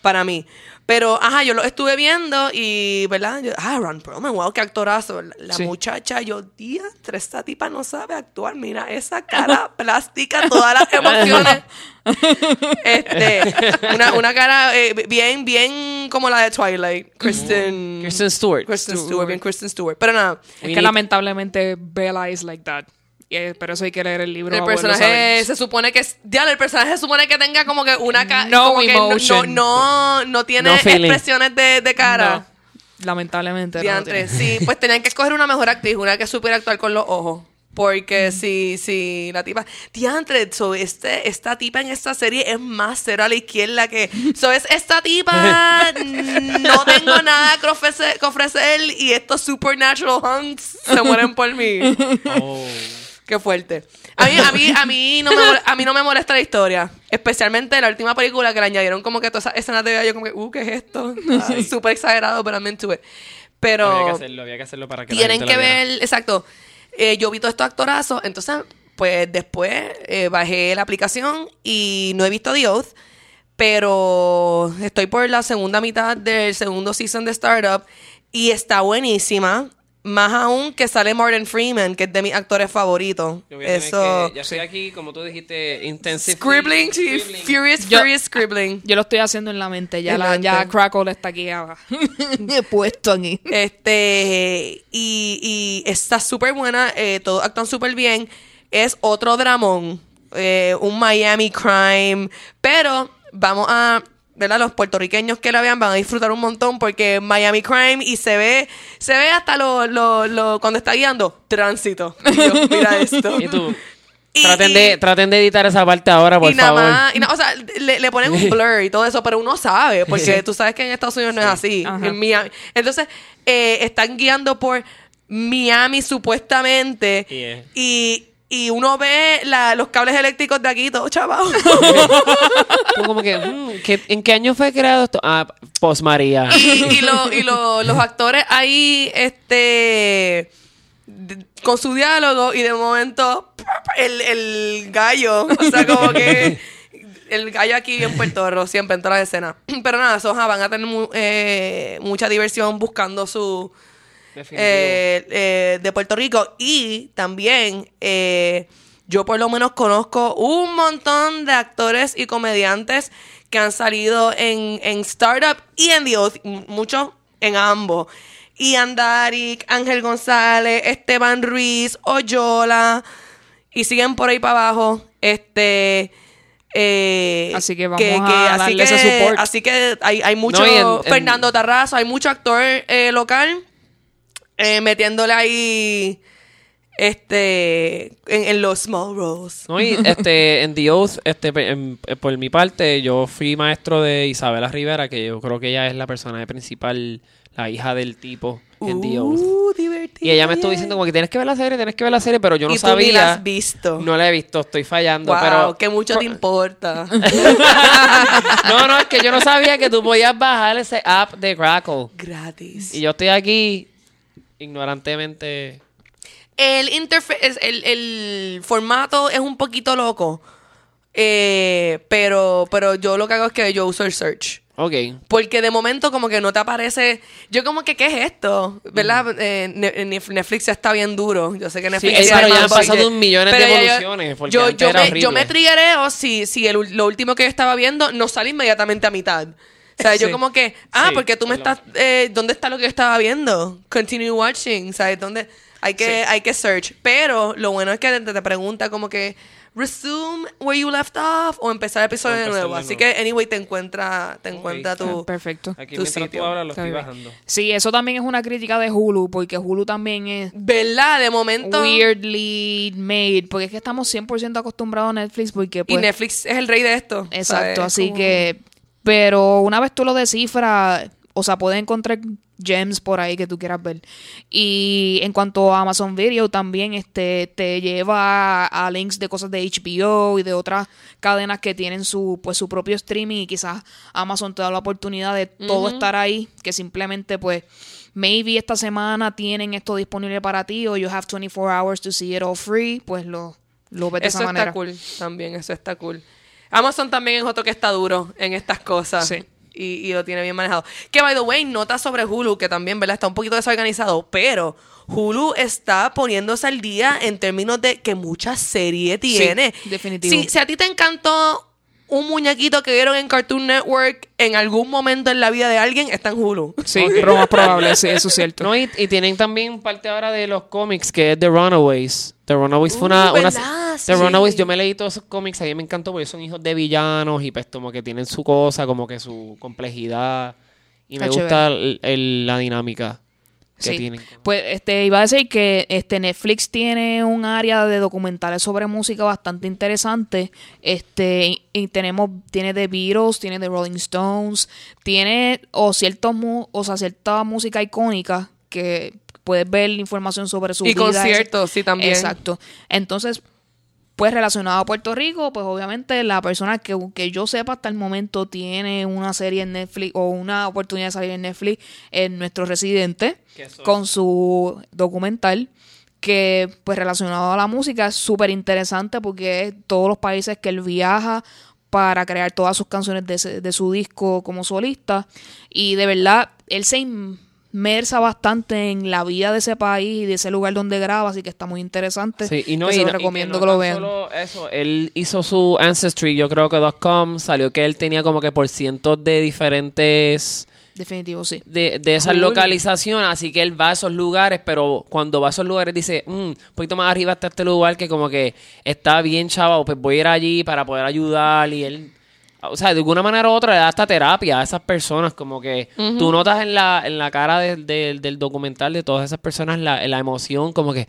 [0.05, 0.47] para mí.
[0.87, 3.40] Pero, ajá, yo lo estuve viendo y, ¿verdad?
[3.43, 5.23] Yo, ah, Ron Perlman, wow, qué actorazo.
[5.23, 5.62] La, Sí.
[5.64, 8.55] muchacha, yo, día, esta tipa no sabe actuar.
[8.55, 11.62] Mira, esa cara plástica, todas las emociones.
[12.85, 13.55] este,
[13.95, 17.17] una, una cara eh, bien, bien como la de Twilight.
[17.17, 18.01] Kristen.
[18.03, 18.67] Kristen Stewart.
[18.67, 19.97] Kristen Stewart, bien Kristen Stewart.
[19.99, 22.85] Pero nada, Es que lamentablemente Bella is like that.
[23.29, 24.55] Y, eh, pero eso hay que leer el libro.
[24.57, 26.17] el personaje se supone que es.
[26.23, 28.47] Diablo, el personaje se supone que tenga como que una cara.
[28.47, 32.47] No como que no, no, no, no tiene No expresiones de, de cara.
[32.99, 33.79] No, lamentablemente.
[33.79, 34.59] no Diantre, tiene.
[34.59, 37.43] sí, pues tenían que escoger una mejor actriz, una que supiera actuar con los ojos.
[37.75, 39.67] Porque si, si la tipa.
[39.93, 44.09] Diantre, so, este, esta tipa en esta serie es más cero a la izquierda que.
[44.39, 45.93] So, es esta tipa.
[46.61, 51.81] No tengo nada que ofrecer, que ofrecer y estos supernatural hunts se mueren por mí.
[52.41, 52.65] Oh.
[53.27, 53.85] Qué fuerte.
[54.17, 56.41] A mí, a mí, a mí, no, me, mole- a mí no me molesta la
[56.41, 56.91] historia.
[57.11, 60.27] Especialmente la última película que le añadieron como que todas esas escenas de yo como
[60.27, 61.15] que, uh, ¿qué es esto?
[61.31, 63.01] Ah, Súper exagerado, pero I'm into it.
[63.61, 66.45] Pero Había que hacerlo, había que hacerlo para que la tienen gente que ver, exacto.
[66.99, 68.57] Eh, yo vi todos estos actorazos, entonces,
[68.95, 69.73] pues después
[70.07, 72.89] eh, bajé la aplicación y no he visto The Oath,
[73.57, 77.83] pero estoy por la segunda mitad del segundo season de Startup
[78.33, 79.71] y está buenísima.
[80.07, 83.40] Más aún que sale Morgan Freeman, que es de mis actores favoritos.
[83.49, 84.29] Yo voy a tener Eso.
[84.29, 86.37] que- ya estoy aquí, como tú dijiste, intensive.
[86.37, 88.83] Scribbling, sí, Furious, Yo- Furious Scribbling.
[88.85, 90.03] Yo lo estoy haciendo en la mente.
[90.03, 90.69] Ya, En la la, ya.
[90.69, 91.81] Crackle está aquí abajo.
[92.51, 93.40] He puesto aquí.
[93.45, 98.29] Este, y, y está súper buena, eh, todos actúan súper bien.
[98.71, 100.01] Es otro dramón,
[100.35, 102.29] eh, un Miami crime,
[102.61, 104.03] pero vamos a,
[104.37, 104.59] ¿verdad?
[104.59, 108.37] Los puertorriqueños que la vean van a disfrutar un montón porque Miami crime y se
[108.37, 108.68] ve,
[108.99, 112.16] se ve hasta lo, lo, lo- cuando está guiando, tránsito.
[112.70, 113.40] Mira esto.
[113.40, 113.75] Y tú,
[114.33, 116.83] Y- traten, y- de, traten de editar esa parte ahora, por y nada favor.
[116.90, 119.57] más, y na- o sea, le, le ponen un blur y todo eso, pero uno
[119.57, 121.85] sabe, porque tú sabes que en Estados Unidos no es así.
[121.87, 122.05] Ajá.
[122.05, 122.51] En Miami.
[122.75, 123.07] Entonces,
[123.47, 124.83] eh, están guiando por
[125.29, 127.62] Miami supuestamente Yeah.
[127.75, 131.51] y, y uno ve la- los cables eléctricos de aquí, todo chavado.
[132.95, 135.19] Tú como que, mm, ¿qué- ¿en qué año fue creado esto?
[135.23, 135.47] Ah,
[135.81, 136.49] post María.
[136.57, 140.51] y y, lo- y lo- los actores ahí, este,
[141.62, 143.53] con su diálogo y de momento
[143.97, 146.59] el, el gallo, o sea, como que
[147.31, 149.57] el gallo aquí en Puerto Rico siempre en todas las escenas.
[149.83, 153.73] Pero nada, esos van a tener mu- eh, mucha diversión buscando su.
[154.37, 158.68] Eh, eh, de Puerto Rico y también eh,
[159.07, 163.12] yo por lo menos conozco un montón de actores y comediantes
[163.51, 168.07] que han salido en, en Startup y en The Oath, m- muchos en ambos.
[168.57, 173.05] Ian Darik, Ángel González, Esteban Ruiz, Oyola,
[173.73, 175.05] y siguen por ahí para abajo.
[175.20, 176.12] Este.
[176.73, 179.38] eh, Así que vamos a así darle ese que- support.
[179.38, 180.64] Así que hay, hay mucho.
[180.64, 183.64] No, y en- en- Fernando Tarrazo, hay mucho actor eh, local
[184.57, 186.21] eh, metiéndole ahí.
[186.97, 188.07] Este.
[188.27, 189.64] En, en los small roles.
[189.69, 194.01] No, y este, en The Oath, este, en- eh, por mi parte, yo fui maestro
[194.03, 197.21] de Isabela Rivera, que yo creo que ella es la personaje principal,
[197.57, 199.40] la hija del tipo en The Oath.
[199.40, 200.19] Uh, divertido.
[200.21, 202.12] Y ella me estuvo diciendo como que tienes que ver la serie, tienes que ver
[202.12, 203.33] la serie, pero yo no y tú ni la sabía.
[203.33, 204.01] has visto.
[204.01, 205.79] No la he visto, estoy fallando, wow, pero...
[205.79, 207.07] que mucho te importa.
[208.69, 212.09] no, no, es que yo no sabía que tú podías bajar ese app de Crackle.
[212.17, 212.95] Gratis.
[212.95, 213.88] Y yo estoy aquí
[214.59, 215.81] ignorantemente...
[216.57, 220.40] El el, el formato es un poquito loco.
[221.12, 224.62] Eh, pero, pero yo lo que hago es que yo uso el search.
[224.77, 224.93] Ok.
[225.29, 227.21] Porque de momento como que no te aparece...
[227.51, 228.81] Yo como que, ¿qué es esto?
[228.85, 229.37] ¿Verdad?
[229.38, 231.55] Eh, Nef- Netflix ya está bien duro.
[231.55, 232.19] Yo sé que Netflix...
[232.19, 235.21] Sí, tiene pero ya han pasado un millón de yo- evoluciones, Yo, yo, era me,
[235.21, 239.07] yo me triggereo si, si el lo último que yo estaba viendo no sale inmediatamente
[239.07, 239.49] a mitad.
[239.99, 240.75] O sea, yo como que...
[240.93, 241.81] Ah, Sí, porque tú me estás...
[241.95, 243.81] eh, ¿Dónde está lo que yo estaba viendo?
[243.89, 244.93] Continue watching.
[244.93, 245.19] ¿Sabes?
[245.21, 245.49] ¿Dónde...?
[245.81, 246.95] Hay que, hay que search.
[247.03, 249.37] Pero lo bueno es que te, te pregunta como que
[249.75, 252.75] resume where you left off o empezar el episodio de nuevo.
[252.75, 255.75] de Así que anyway te encuentra, te encuentra tu, Ah, Perfecto.
[255.77, 256.41] Aquí tu sitio.
[256.41, 257.31] tú hablas lo estoy bajando.
[257.45, 261.21] Sí, eso también es una crítica de Hulu, porque Hulu también es ¿Verdad?
[261.21, 261.83] De momento.
[261.83, 266.01] weirdly made, porque es que estamos 100% acostumbrados a Netflix, porque Y pues...
[266.01, 267.29] Netflix es el rey de esto.
[267.31, 267.79] Exacto, ¿sabes?
[267.81, 268.61] así Como- que...
[269.05, 272.19] Pero una vez tú lo descifras, o sea, puedes encontrar
[272.62, 274.01] gems por ahí que tú quieras ver.
[274.51, 279.62] Y en cuanto a Amazon Video, también este te lleva a, links de cosas de
[279.62, 280.88] HBO y de otras
[281.21, 285.35] cadenas que tienen su pues su propio streaming y quizás Amazon te da la oportunidad
[285.35, 287.64] de todo estar ahí, que simplemente pues
[288.14, 292.35] maybe esta semana tienen esto disponible para ti o you have 24 hours to see
[292.35, 293.57] it all free, pues lo,
[293.90, 294.71] lo ves de Eso esa manera.
[294.71, 296.23] está cool también, eso está cool.
[296.75, 299.27] Amazon también es otro que está duro en estas cosas.
[299.29, 299.45] Sí.
[299.73, 300.85] Y, y lo tiene bien manejado.
[301.11, 303.15] Que, by the way, nota sobre Hulu, que también, ¿verdad?
[303.15, 304.77] Está un poquito desorganizado, pero
[305.09, 309.75] Hulu está poniéndose al día en términos de que mucha serie tiene.
[309.87, 310.43] definitivo.
[310.43, 311.69] Si, si a ti te encantó
[312.07, 316.09] un muñequito que vieron en Cartoon Network en algún momento en la vida de alguien,
[316.11, 316.75] está en Hulu.
[316.85, 318.63] Sí, lo más probable, sí, eso es cierto.
[318.65, 322.34] No, y, y tienen también parte ahora de los cómics, que es The Runaways.
[322.47, 323.33] The Runaways fue Uh, una...
[323.33, 323.93] una- ¿verdad?
[323.95, 324.13] The Sí.
[324.15, 326.75] Runaways, yo me leí todos esos cómics, a mí me encantó porque son hijos de
[326.75, 330.57] villanos y pues como que tienen su cosa, como que su complejidad.
[331.09, 333.21] Y me gusta el- el- la dinámica
[333.77, 333.97] que Sí.
[333.99, 334.21] tienen.
[334.43, 339.25] Pues este iba a decir que este Netflix tiene un área de documentales sobre música
[339.25, 340.51] bastante interesante.
[340.83, 344.69] Este y, y tenemos tiene The Beatles, tiene The Rolling Stones,
[345.03, 346.35] tiene o ciertos
[346.73, 351.05] o sea, cierta música icónica que puedes ver información sobre su Y vida.
[351.05, 352.11] conciertos, sí, también.
[352.11, 352.59] Exacto.
[352.89, 353.43] Entonces,
[354.17, 357.95] pues relacionado a Puerto Rico, pues obviamente la persona que, que yo sepa hasta el
[357.97, 362.65] momento tiene una serie en Netflix o una oportunidad de salir en Netflix es nuestro
[362.65, 363.39] residente
[363.83, 365.69] con su documental
[366.21, 370.69] que pues relacionado a la música es súper interesante porque es todos los países que
[370.71, 371.43] él viaja
[371.91, 375.27] para crear todas sus canciones de, ese- de su disco como solista
[375.69, 376.99] y de verdad él se
[377.75, 381.43] inmersa bastante en la vida de ese país y de ese lugar donde graba así
[381.43, 382.47] que está muy interesante.
[382.47, 383.95] Sí, y no, que y se lo no- y recomiendo no que, lo vean.
[383.97, 388.41] solo eso, él hizo su Ancestry, yo creo que .com, salió que él tenía como
[388.41, 391.61] que por cientos de diferentes definitivo sí.
[391.67, 395.51] de, de esas localizaciones, así que él va a esos lugares, pero cuando va a
[395.51, 399.21] esos lugares dice, "Mm, un poquito más arriba está este lugar que como que está
[399.21, 402.13] bien chavo, pues voy a ir allí para poder ayudar y él,
[402.70, 405.61] o sea, de alguna manera u otra le da hasta terapia a esas personas, como
[405.61, 409.38] que tú notas en la, en la cara del- del- del documental de todas esas
[409.38, 411.09] personas la, la emoción, como que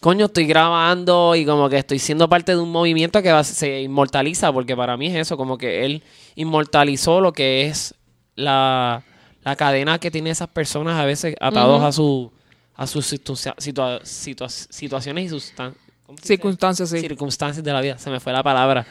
[0.00, 3.82] coño, estoy grabando y como que estoy siendo parte de un movimiento que va- se
[3.82, 6.02] inmortaliza, porque para mí es eso, como que él
[6.34, 7.94] inmortalizó lo que es
[8.34, 9.04] la,
[9.44, 12.32] la cadena que tienen esas personas a veces atados a su
[12.74, 15.52] a sus situ- situa- situa- situaciones y sus
[16.22, 17.00] circunstancias sí.
[17.00, 17.98] Circunstancias de la vida.
[17.98, 18.86] Se me fue la palabra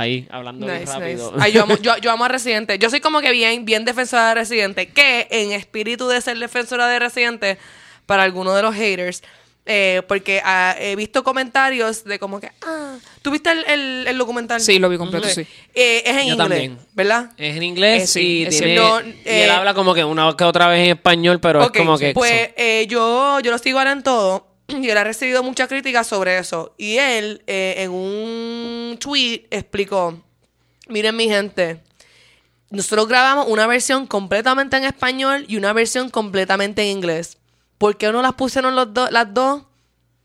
[0.00, 1.32] ahí hablando bien Nice, rápido.
[1.32, 1.44] nice.
[1.44, 2.78] Ay, yo, amo, yo, yo amo a Residente.
[2.78, 4.88] Yo soy como que bien, bien defensora de Residente.
[4.88, 7.58] Que en espíritu de ser defensora de Residente,
[8.06, 9.22] para algunos de los haters,
[9.66, 14.18] eh, porque ah, he visto comentarios de como que, ah, ¿tú viste el, el- el
[14.18, 14.60] documental?
[14.60, 15.42] Sí, lo vi completo, sí.
[15.74, 16.78] Eh, es en Yo inglés, también.
[16.94, 17.30] ¿verdad?
[17.36, 18.74] Es en inglés Eh, sí, y, tiene-.
[18.76, 21.70] No, y eh, él habla como que una que otra vez en español, pero es
[21.70, 24.46] como que Pues eh, yo, yo lo sigo ahora en todo.
[24.80, 26.74] Y él ha recibido muchas críticas sobre eso.
[26.78, 30.22] Y él, eh, en un tweet, explicó:
[30.88, 31.80] Miren, mi gente,
[32.70, 37.38] nosotros grabamos una versión completamente en español y una versión completamente en inglés.
[37.78, 39.62] ¿Por qué no las pusieron los las dos?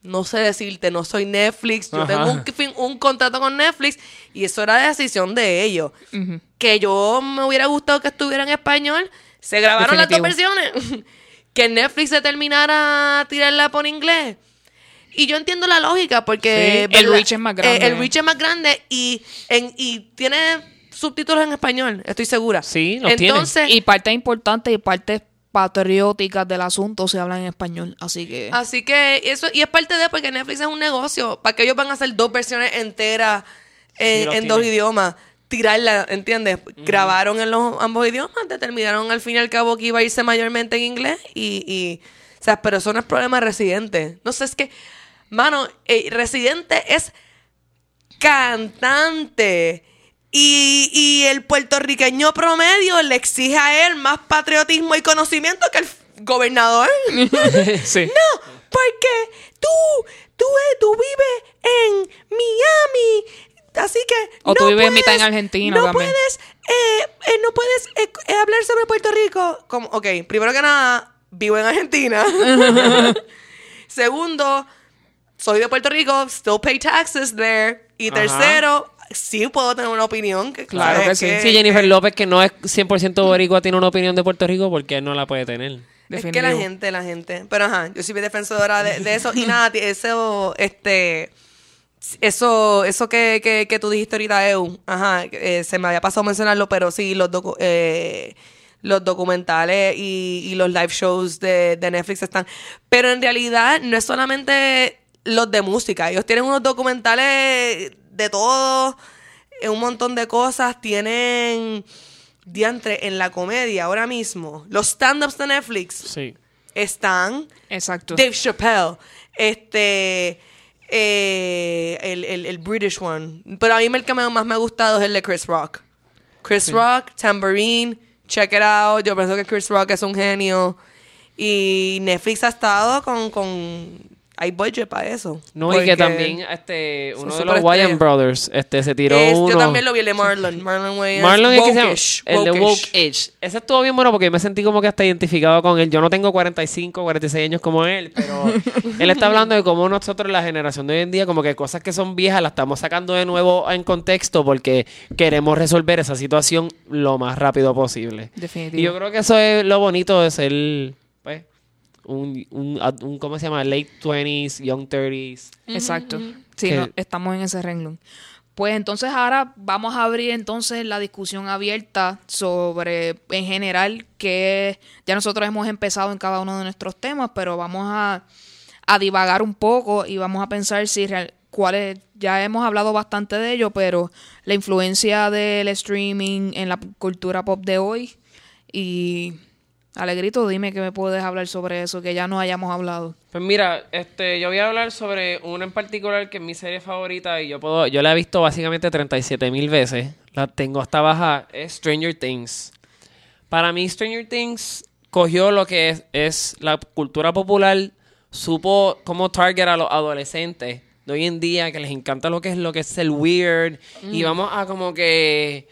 [0.03, 1.89] No sé decirte, no soy Netflix.
[1.89, 2.43] Yo Ajá.
[2.45, 3.97] tengo un, contrato con Netflix
[4.35, 5.91] y eso era decisión de ellos.
[6.59, 9.09] Que yo me hubiera gustado que estuviera en español.
[9.39, 10.71] Se grabaron las dos versiones.
[11.55, 14.35] que Netflix se terminara a tirarla por inglés.
[15.13, 16.87] Y yo entiendo la lógica porque...
[16.89, 17.17] Sí, el ¿verdad?
[17.17, 17.77] reach es más grande.
[17.77, 20.37] Eh, el reach es más grande y, en, y tiene
[20.91, 22.61] subtítulos en español, estoy segura.
[22.61, 23.29] Sí, los tiene.
[23.29, 28.49] Entonces, y partes importantes y partes patrióticas del asunto se hablan en español así que
[28.51, 31.39] Así que eso, y es parte de porque Netflix es un negocio.
[31.41, 33.45] ¿Para que ellos van a hacer dos versiones enteras
[33.97, 35.15] en, Sí, los en dos idiomas?
[35.55, 36.59] Tirarla, ¿entiendes?
[36.75, 40.21] Grabaron en los ambos idiomas, determinaron al fin y al cabo que iba a irse
[40.21, 42.01] mayormente en inglés y, y
[42.41, 44.19] o sea, pero eso no es problema de Residente.
[44.25, 44.69] No sé, es que,
[45.29, 47.13] mano, eh, Residente es
[48.19, 49.85] cantante.
[50.29, 55.87] Y, y el puertorriqueño promedio le exige a él más patriotismo y conocimiento que el
[56.23, 56.89] gobernador.
[57.85, 63.25] sí No, porque tú, tú, eh, tú vives en Miami.
[63.77, 64.37] Así que.
[64.43, 66.11] O tú no vives mitad puedes- en Argentina No también.
[66.11, 69.65] puedes, eh, eh, no puedes eh, eh, hablar sobre Puerto Rico.
[69.67, 72.23] Como, ok, primero que nada, vivo en Argentina.
[73.87, 74.65] Segundo,
[75.37, 77.85] soy de Puerto Rico, still pay taxes there.
[77.97, 78.15] Y Ajá.
[78.21, 80.51] tercero, sí puedo tener una opinión.
[80.53, 81.29] Que, Claro que sí.
[81.41, 84.97] Sí, Jennifer López, que no es 100% boricua, tiene una opinión de Puerto Rico porque
[84.97, 85.71] él no la puede tener.
[86.09, 86.43] Es que Definitivo.
[86.47, 87.45] la gente, la gente.
[87.49, 89.31] Pero ajá, yo soy defensora de, de eso.
[89.33, 91.31] Y nada, eso, este.
[92.21, 96.23] Eso, eso que, que, que tú dijiste ahorita, Eu, ajá, eh, se me había pasado
[96.23, 98.35] mencionarlo, pero sí, los, docu- eh,
[98.81, 102.45] los documentales y, y los live shows de, de Netflix están.
[102.89, 106.11] Pero en realidad no es solamente los de música.
[106.11, 108.95] Ellos tienen unos documentales de todo,
[109.61, 110.79] eh, un montón de cosas.
[110.81, 111.83] Tienen
[112.45, 114.65] diantre en la comedia ahora mismo.
[114.69, 116.35] Los stand-ups de Netflix Sí.
[116.75, 118.13] están Exacto.
[118.15, 118.97] Dave Chappelle,
[119.35, 120.39] este,
[120.89, 123.41] eh, el, el, el British one.
[123.59, 125.81] Pero a mí el que me- más me ha gustado es el de Chris Rock.
[126.41, 129.03] Chris Rock, Tambourine, check it out.
[129.03, 130.77] Yo pienso que Chris Rock es un genio.
[131.37, 133.29] Y Netflix ha estado con...
[133.29, 135.41] con hay budget para eso.
[135.53, 137.61] No, y que también este, uno de los.
[137.61, 139.49] Wayans Brothers este, se tiró es- uno.
[139.53, 140.61] Yo también lo vi, el de Marlon.
[140.63, 141.23] Marlon Wayans.
[141.23, 141.91] Marlon es que se llama-
[142.25, 142.91] el de wokish.
[142.91, 143.31] Woke-ish.
[143.41, 145.89] Ese estuvo bien bueno porque me sentí como que hasta identificado con él.
[145.89, 148.45] Yo no tengo 45, 46 años como él, pero
[148.99, 151.81] él está hablando de cómo nosotros, la generación de hoy en día, como que cosas
[151.81, 154.85] que son viejas las estamos sacando de nuevo en contexto porque
[155.17, 158.31] queremos resolver esa situación lo más rápido posible.
[158.35, 158.79] Definitivo.
[158.79, 161.43] Y yo creo que eso es lo bonito de ser, pues,
[162.05, 163.63] un, un, un- ¿cómo se llama?
[163.63, 165.49] Late 20s, young 30s.
[165.67, 166.19] Exacto.
[166.55, 167.99] Sí, Que- no, estamos en ese renglón.
[168.55, 175.13] Pues entonces ahora vamos a abrir entonces la discusión abierta sobre en general que ya
[175.13, 178.23] nosotros hemos empezado en cada uno de nuestros temas, pero vamos a,
[178.87, 182.93] a divagar un poco y vamos a pensar si real, cuál es, ya hemos hablado
[182.93, 184.09] bastante de ello, pero
[184.45, 188.15] la influencia del streaming en la cultura pop de hoy
[188.71, 189.33] y
[189.95, 193.15] Alegrito, dime que me puedes hablar sobre eso, que ya no hayamos hablado.
[193.31, 196.81] Pues mira, este, yo voy a hablar sobre una en particular que es mi serie
[196.81, 200.13] favorita y yo puedo, yo la he visto básicamente 37 mil veces.
[200.33, 201.47] La tengo hasta baja.
[201.53, 202.73] Es Stranger Things.
[203.47, 207.91] Para mí, Stranger Things cogió lo que es, es la cultura popular,
[208.31, 212.49] supo cómo target a los adolescentes de hoy en día que les encanta lo que
[212.49, 213.79] es lo que es el weird
[214.11, 215.67] y vamos a como que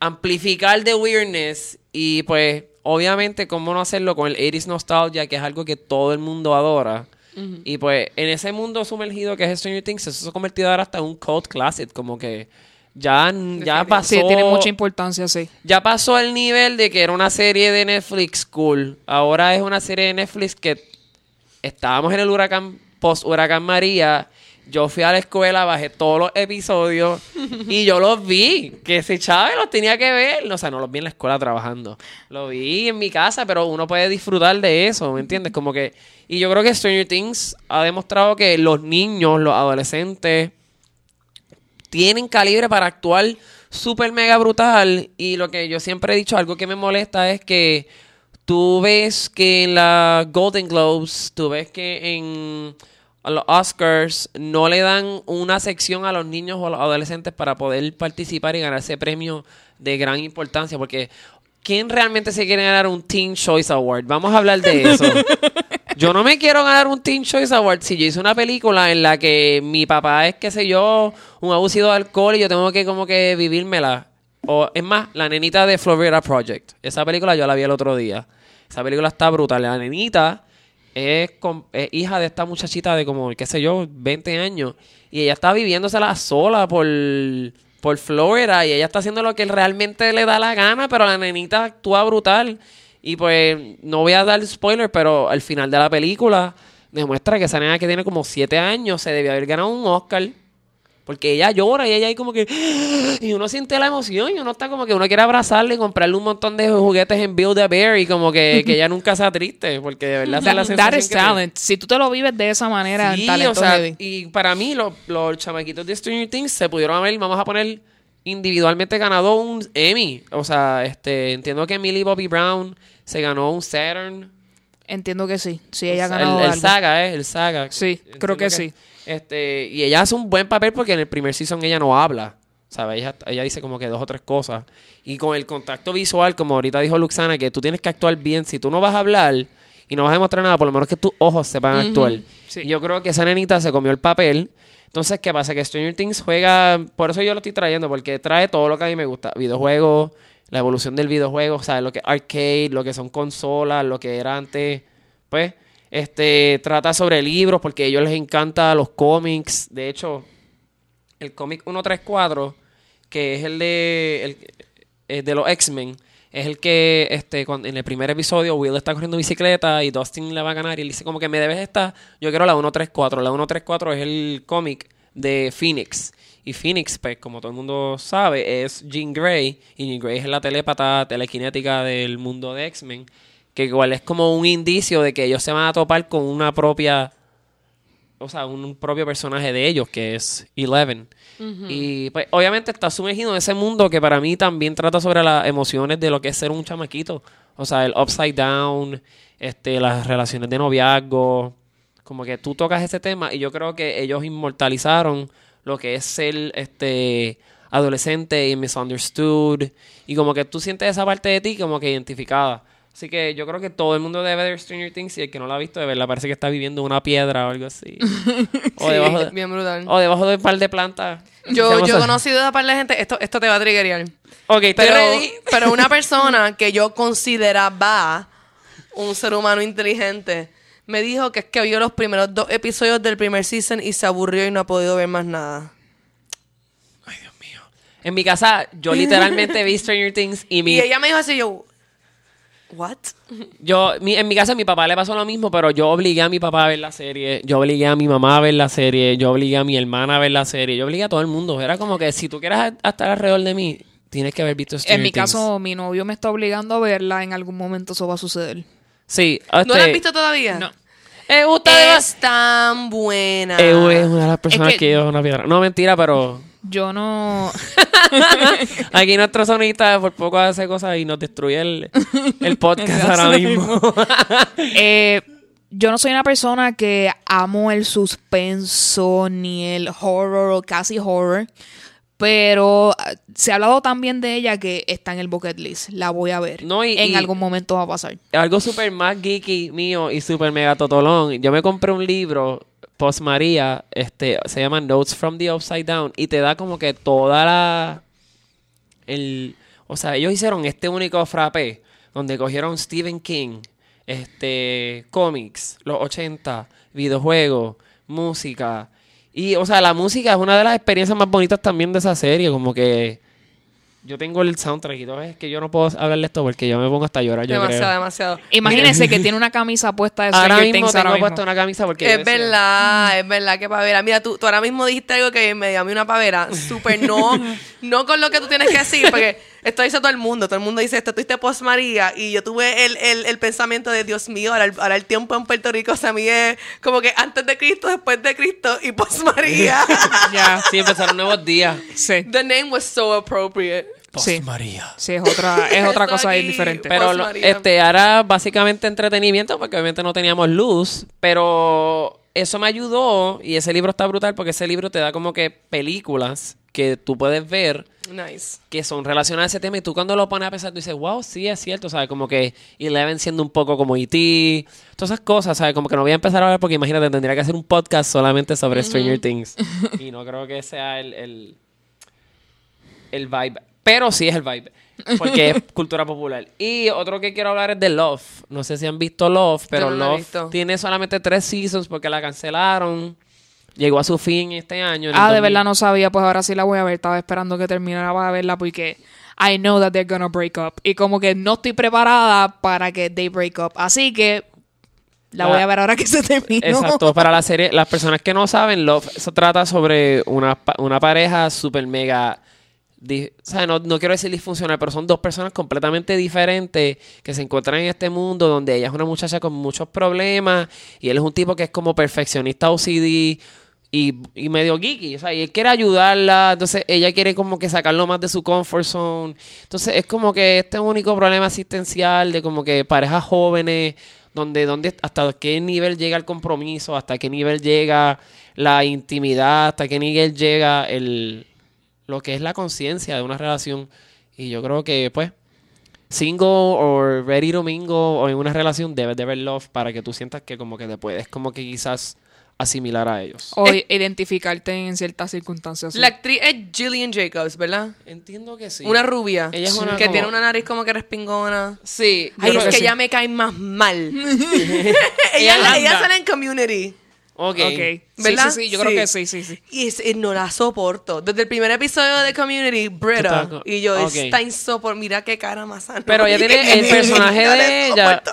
[0.00, 5.42] amplificar de weirdness y pues obviamente cómo no hacerlo con el 80s nostalgia que es
[5.42, 7.06] algo que todo el mundo adora
[7.64, 10.84] y pues en ese mundo sumergido que es Stranger Things eso se ha convertido ahora
[10.84, 12.46] hasta en un cult classic como que
[12.94, 15.48] ya, ya pasó Sí, tiene mucha importancia, sí.
[15.64, 18.96] ya pasó el nivel de que era una serie de Netflix cool.
[19.04, 20.80] Ahora es una serie de Netflix que
[21.60, 24.28] estábamos en el huracán, post huracán María.
[24.70, 27.20] Yo fui a la escuela, bajé todos los episodios
[27.68, 28.72] y yo los vi.
[28.84, 30.50] Que si Chávez los tenía que ver.
[30.50, 31.98] O sea, no los vi en la escuela trabajando.
[32.28, 35.52] Lo vi en mi casa, pero uno puede disfrutar de eso, ¿me entiendes?
[35.52, 35.92] Como que.
[36.28, 40.50] Y yo creo que Stranger Things ha demostrado que los niños, los adolescentes,
[41.90, 43.26] tienen calibre para actuar
[43.70, 45.10] súper mega brutal.
[45.16, 47.86] Y lo que yo siempre he dicho, algo que me molesta es que
[48.44, 52.76] tú ves que en la Golden Globes, tú ves que en
[53.30, 57.56] los Oscars no le dan una sección a los niños o a los adolescentes para
[57.56, 59.44] poder participar y ganarse premio
[59.78, 60.76] de gran importancia.
[60.78, 61.10] Porque
[61.62, 64.04] ¿quién realmente se quiere ganar un Teen Choice Award?
[64.04, 65.04] Vamos a hablar de eso.
[65.96, 69.00] Yo no me quiero ganar un Teen Choice Award si yo hice una película en
[69.00, 72.72] la que mi papá es, qué sé yo, un abusivo de alcohol y yo tengo
[72.72, 74.08] que como que vivírmela.
[74.44, 76.72] O es más, la nenita de Florida Project.
[76.82, 78.26] Esa película yo la vi el otro día.
[78.68, 79.62] Esa película está brutal.
[79.62, 80.44] La nenita
[80.94, 84.74] es, con- es hija de esta muchachita de como, qué sé yo, 20 años.
[85.10, 86.86] Y ella está viviéndosela sola por,
[87.80, 88.64] por Florida.
[88.66, 92.02] Y ella está haciendo lo que realmente le da la gana, pero la nenita actúa
[92.04, 92.58] brutal.
[93.02, 96.54] Y pues, no voy a dar spoiler, pero al final de la película
[96.90, 100.28] demuestra que esa nena que tiene como 7 años se debe haber ganado un Oscar.
[101.04, 102.46] Porque ella llora y ella ahí como que...
[103.20, 106.16] Y uno siente la emoción y uno está como que uno quiere abrazarle y comprarle
[106.16, 109.30] un montón de juguetes en Build a Bear y como que, que ella nunca sea
[109.30, 109.80] triste.
[109.82, 111.56] Porque de verdad es la That, sensación that is que te- talent.
[111.58, 113.96] Si tú te lo vives de esa manera, Sí, talento o sea, heavy.
[113.98, 117.80] y para mí los, los chamaquitos de Stranger Things se pudieron haber, vamos a poner,
[118.24, 120.22] individualmente ganado un Emmy.
[120.30, 122.74] O sea, este entiendo que Millie Bobby Brown
[123.04, 124.30] se ganó un Saturn.
[124.86, 125.60] Entiendo que sí.
[125.70, 126.60] Sí, ella ganado el, el algo.
[126.62, 127.14] saga, ¿eh?
[127.14, 127.70] El saga.
[127.70, 128.72] Sí, creo que sí.
[129.06, 132.36] Este, y ella hace un buen papel porque en el primer season ella no habla.
[132.68, 132.98] ¿Sabes?
[132.98, 134.64] Ella, ella dice como que dos o tres cosas.
[135.04, 138.44] Y con el contacto visual, como ahorita dijo Luxana, que tú tienes que actuar bien.
[138.44, 139.46] Si tú no vas a hablar
[139.88, 142.18] y no vas a demostrar nada, por lo menos que tus ojos sepan actuar.
[142.48, 142.62] Sí.
[142.64, 144.50] Y yo creo que esa nenita se comió el papel.
[144.86, 145.54] Entonces, ¿qué pasa?
[145.54, 146.84] Que Stranger Things juega...
[146.96, 149.32] Por eso yo lo estoy trayendo, porque trae todo lo que a mí me gusta.
[149.36, 150.12] Videojuegos,
[150.50, 154.16] la evolución del videojuego, sea, lo que es arcade, lo que son consolas, lo que
[154.18, 154.82] era antes.
[155.28, 155.54] Pues,
[155.94, 159.68] este, trata sobre libros, porque a ellos les encanta los cómics.
[159.70, 160.24] De hecho,
[161.20, 162.56] el cómic 134,
[163.08, 163.62] que es el
[165.06, 165.96] el de los X-Men,
[166.32, 170.34] es el que este, cuando- en el primer episodio Will está corriendo bicicleta y Dustin
[170.34, 172.54] le va a ganar y él dice como que me debes esta, yo quiero la
[172.54, 173.20] 134.
[173.22, 176.12] La 134 es el cómic de Phoenix.
[176.44, 179.60] Y Phoenix, pues, como todo el mundo sabe, es Jean Grey.
[179.76, 183.06] Y Jean Grey es la telépata telequinética del mundo de X-Men.
[183.54, 186.52] Que igual es como un indicio de que ellos se van a topar con una
[186.52, 187.12] propia.
[188.18, 191.08] O sea, un propio personaje de ellos, que es Eleven.
[191.68, 195.46] Y pues, obviamente está sumergido en ese mundo que para mí también trata sobre las
[195.46, 197.22] emociones de lo que es ser un chamaquito.
[197.56, 199.02] O sea, el upside down,
[199.38, 201.54] este, las relaciones de noviazgo.
[202.02, 205.30] Como que tú tocas ese tema y yo creo que ellos inmortalizaron
[205.64, 207.38] lo que es ser este
[207.70, 209.64] adolescente y misunderstood.
[210.06, 212.62] Y como que tú sientes esa parte de ti como que identificada.
[212.94, 215.40] Así que yo creo que todo el mundo debe ver Stranger Things y el que
[215.40, 217.98] no lo ha visto de verdad parece que está viviendo una piedra o algo así.
[218.76, 219.84] o, Sí, debajo de, bien brutal.
[219.88, 221.24] o debajo de un par de plantas.
[221.50, 224.04] Yo, yo he conocido a par de gente, esto, esto te va a triggerear.
[224.46, 224.96] Ok, Pero,
[225.50, 228.28] pero una persona que yo consideraba
[228.94, 230.50] un ser humano inteligente
[230.86, 234.06] me dijo que es que vio los primeros dos episodios del primer season y se
[234.06, 235.72] aburrió y no ha podido ver más nada.
[237.06, 237.60] Ay, Dios mío.
[238.04, 240.74] En mi casa, yo literalmente vi Stranger Things y mi...
[240.74, 241.64] Y ella me dijo así, yo,
[242.72, 242.96] ¿what?
[243.60, 246.22] Yo, mi- en mi casa a mi papá le pasó lo mismo, pero yo obligué
[246.22, 248.68] a mi papá a ver la serie, yo obligué a mi mamá a ver la
[248.68, 251.26] serie, yo obligué a mi hermana a ver la serie, yo obligué a todo el
[251.26, 251.60] mundo.
[251.60, 253.78] Era como que si tú quieres estar alrededor de mí,
[254.10, 255.32] tienes que haber visto Stranger En mi Things.
[255.32, 257.22] caso, mi novio me está obligando a verla.
[257.22, 258.64] En algún momento eso va a suceder.
[259.06, 259.40] Sí.
[259.52, 260.58] ¿No este, la has visto todavía?
[260.58, 260.70] No.
[261.28, 263.58] Eh, gusta Es tan buena.
[263.58, 264.92] Eh, es una de las personas que- que...
[264.92, 265.46] yo una piedra.
[265.46, 267.50] No, mentira, pero Yo no.
[268.92, 271.90] aquí nuestro sonista por poco hace cosas y nos destruye el,
[272.40, 273.80] el podcast ahora mismo.
[274.76, 275.20] Eh,
[275.70, 281.46] yo no soy una persona que amo el suspenso ni el horror o casi horror.
[282.16, 285.88] Pero ah, se ha hablado tan bien de ella que está en el bucket list.
[285.90, 286.62] La voy a ver.
[286.64, 288.16] No, y- en y- algún momento va a pasar.
[288.32, 291.32] algo súper más geeky mío y súper mega totolón.
[291.42, 292.60] Yo me compré un libro
[292.96, 296.94] post María, este, se llama Notes from the Upside Down y te da como que
[296.94, 298.02] toda la
[299.06, 301.82] el, o sea, ellos hicieron este único frappé
[302.14, 303.60] donde cogieron Stephen King,
[304.06, 307.76] este, cómics, los 80, videojuegos,
[308.06, 308.88] música.
[309.32, 312.14] Y, o sea, la música es una de las experiencias más bonitas también de esa
[312.14, 313.20] serie, como que
[314.06, 316.78] yo tengo el soundtrack y todo, es que yo no puedo hablarle esto porque yo
[316.78, 317.92] me pongo hasta a llorar, yo demasiado, creo.
[317.94, 318.40] demasiado.
[318.50, 321.26] Imagínense que tiene una camisa puesta de Ahora mismo Things tengo ahora mismo.
[321.26, 324.02] puesto una camisa porque yo Es verdad, es verdad que pavera.
[324.02, 326.48] Mira, tú, tú ahora mismo dijiste algo que me dio a mí una pavera.
[326.54, 327.30] Súper no,
[327.82, 330.46] no con lo que tú tienes que decir, porque esto dice todo el mundo.
[330.46, 332.12] Todo el mundo dice esto, tú dijiste post María.
[332.16, 335.34] Y yo tuve el, el, el pensamiento de Dios mío, ahora el, ahora el tiempo
[335.34, 339.22] en Puerto Rico se mide como que antes de Cristo, después de Cristo y post
[339.24, 339.84] María.
[340.32, 341.76] Ya, Sí, empezaron nuevos días.
[341.94, 342.24] sí.
[342.24, 343.88] The name was so appropriate.
[344.16, 344.40] Sí.
[344.42, 344.92] María.
[344.96, 346.88] Sí, es otra, es otra cosa ahí aquí- diferente.
[346.88, 352.66] Pero Post lo- este, ahora básicamente entretenimiento, porque obviamente no teníamos luz, pero eso me
[352.68, 356.96] ayudó y ese libro está brutal porque ese libro te da como que películas que
[356.96, 358.58] tú puedes ver Nice.
[358.68, 360.92] que son relacionadas a ese tema y tú cuando lo pones a pensar tú dices,
[360.92, 362.08] wow, sí, es cierto, ¿sabes?
[362.08, 364.66] Como que Eleven siendo un poco como E.T.,
[364.96, 365.72] todas esas cosas, ¿sabes?
[365.72, 368.10] Como que no voy a empezar a hablar porque imagínate, tendría que hacer un podcast
[368.10, 369.56] solamente sobre Stranger Things
[370.00, 371.56] y no creo que sea el, el,
[373.12, 374.72] el vibe, pero sí es el vibe,
[375.16, 376.48] porque es cultura popular.
[376.58, 379.90] Y otro que quiero hablar es de Love, no sé si han visto Love, pero
[379.92, 383.16] no Love tiene solamente tres seasons porque la cancelaron.
[383.76, 385.10] Llegó a su fin este año.
[385.14, 385.42] Ah, de 2000.
[385.42, 386.94] verdad no sabía, pues ahora sí la voy a ver.
[386.94, 388.98] Estaba esperando que terminara para verla porque
[389.40, 390.74] I know that they're gonna break up.
[390.84, 393.72] Y como que no estoy preparada para que they break up.
[393.74, 394.44] Así que
[395.32, 396.64] la La- voy a ver ahora que se terminó.
[396.64, 401.00] Exacto, para la serie, las personas que no saben, Love se trata sobre una, una
[401.00, 402.40] pareja super mega.
[402.96, 407.34] di- o sea, no, no quiero decir disfuncional, pero son dos personas completamente diferentes que
[407.34, 410.68] se encuentran en este mundo donde ella es una muchacha con muchos problemas
[411.00, 413.40] y él es un tipo que es como perfeccionista OCD
[413.94, 415.14] y, y medio geeky.
[415.14, 418.42] O sea, y él quiere ayudarla, entonces ella quiere como que sacarlo más de su
[418.42, 419.36] comfort zone.
[419.62, 423.94] Entonces es como que este único problema existencial de como que parejas jóvenes
[424.34, 428.18] donde, donde hasta qué nivel llega el compromiso, hasta qué nivel llega
[428.56, 431.46] la intimidad, hasta qué nivel llega el
[432.06, 433.88] lo que es la conciencia de una relación.
[434.36, 435.30] Y yo creo que, pues,
[436.10, 440.02] single o ready to mingle o en una relación debes de ver love para que
[440.02, 442.16] tú sientas que como que te puedes como que quizás
[442.58, 443.52] asimilar a ellos.
[443.56, 445.94] O identificarte en ciertas circunstancias.
[445.94, 447.90] La actriz es Gillian Jacobs, ¿verdad?
[448.06, 448.84] Entiendo que sí.
[448.86, 449.50] Una rubia.
[449.52, 451.78] Ella es una que como- tiene una nariz como que respingona.
[451.82, 452.32] Sí.
[452.38, 452.82] Ay, es que que sí.
[452.82, 453.96] ella me cae más mal.
[455.34, 456.94] ella, Ella sale en Community.
[457.36, 457.56] Ok.
[457.58, 457.58] Ok.
[457.58, 458.50] Sí, ¿Verdad?
[458.50, 459.60] sí, sí, yo creo que sí, sí, sí.
[459.70, 461.20] Y es- eh, no la soporto.
[461.20, 463.48] Desde el primer episodio de Community, Britta.
[463.64, 464.14] Y yo, ok.
[464.14, 465.00] está insoportable.
[465.00, 466.02] Mira qué cara más sana.
[466.06, 468.22] Pero ella tiene el personaje de ella.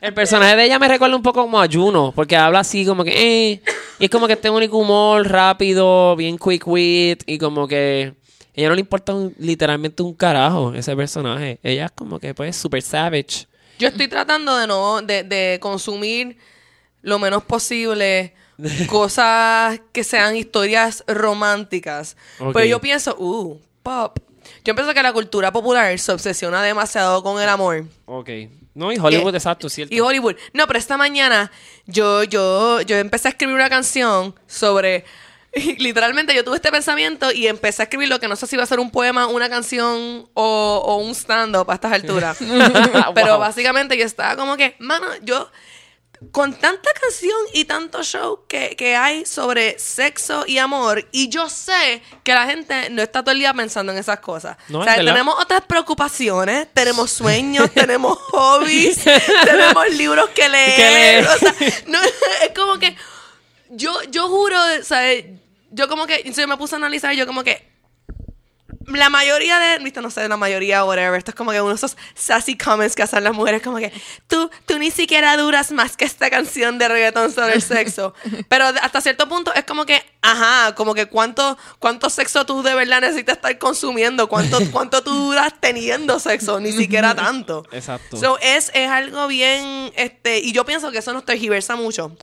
[0.00, 3.04] El personaje de ella me recuerda un poco como a Juno, porque habla así como
[3.04, 3.12] que,
[3.52, 3.62] eh,
[3.98, 8.50] y es como que este único humor rápido, bien quick wit, y como que a
[8.54, 11.58] ella no le importa un- literalmente un carajo ese personaje.
[11.62, 13.46] Ella es como que pues super savage.
[13.78, 16.36] Yo estoy tratando de no, de, de consumir
[17.04, 18.34] lo menos posible
[18.88, 22.16] cosas que sean historias románticas.
[22.38, 24.18] Pero yo pienso, uh, pop.
[24.64, 27.84] Yo pienso que la cultura popular se obsesiona demasiado con el amor.
[28.06, 28.28] Ok.
[28.74, 29.36] No, y Hollywood, ¿Qué?
[29.36, 29.94] exacto, cierto.
[29.94, 30.34] Y Hollywood.
[30.52, 31.50] No, pero esta mañana
[31.86, 35.04] yo, yo, yo empecé a escribir una canción sobre.
[35.78, 38.64] Literalmente yo tuve este pensamiento y empecé a escribir lo que no sé si va
[38.64, 42.38] a ser un poema, una canción o, o un stand-up a estas alturas.
[43.14, 43.38] pero Wow.
[43.38, 45.48] básicamente yo estaba como que, mano, yo.
[46.32, 51.48] Con tanta canción y tanto show que, que hay sobre sexo y amor, y yo
[51.48, 54.56] sé que la gente no está todo el día pensando en esas cosas.
[54.68, 59.04] No, o sea, tenemos otras preocupaciones, tenemos sueños, tenemos hobbies,
[59.44, 60.76] tenemos libros que leer.
[60.76, 61.26] Que leer.
[61.26, 61.54] O sea,
[61.86, 61.98] no,
[62.42, 62.96] es como que
[63.70, 65.26] yo, yo juro, ¿sabes?
[65.70, 67.73] Yo como que, se me puse a analizar, yo como que
[68.88, 71.76] la mayoría de, viste, no sé, la mayoría, whatever, esto es como que uno de
[71.76, 73.92] esos sassy comments que hacen las mujeres, como que
[74.26, 78.14] tú, tú ni siquiera duras más que esta canción de reggaetón sobre el sexo.
[78.48, 82.74] Pero hasta cierto punto es como que, ajá, como que cuánto, cuánto sexo tú de
[82.74, 87.64] verdad necesitas estar consumiendo, cuánto, cuánto tú duras teniendo sexo, ni siquiera tanto.
[87.72, 88.16] Exacto.
[88.16, 92.16] So, es, es algo bien, este, y yo pienso que eso nos tergiversa mucho.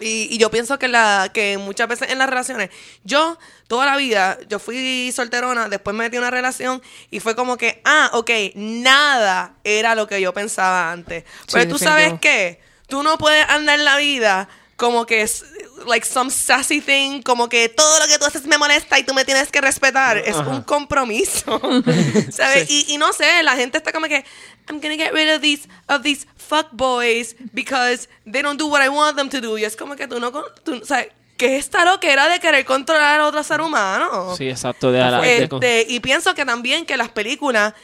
[0.00, 2.70] Y, y yo pienso que, la, que muchas veces en las relaciones,
[3.04, 7.36] yo toda la vida, yo fui solterona, después me metí en una relación y fue
[7.36, 11.24] como que, ah, ok, nada era lo que yo pensaba antes.
[11.52, 14.48] Pero tú sabes qué, tú no puedes andar en la vida
[14.78, 15.44] como que es
[15.86, 19.12] like some sassy thing, como que todo lo que tú haces me molesta y tú
[19.12, 20.16] me tienes que respetar.
[20.18, 20.48] Es Ajá.
[20.48, 21.60] un compromiso.
[22.30, 22.70] ¿Sabes?
[22.70, 24.24] Y, y no sé, la gente está como que
[24.68, 28.82] I'm gonna get rid of these of these fuck boys because they don't do what
[28.84, 29.58] I want them to do.
[29.58, 31.08] Y es como que tú no con- tú, ¿sabes?
[31.36, 34.34] ¿Qué es esta loquera de querer controlar a otro ser humano?
[34.36, 34.90] Sí, exacto.
[34.90, 37.74] De, la- de- Este, y pienso que también que las películas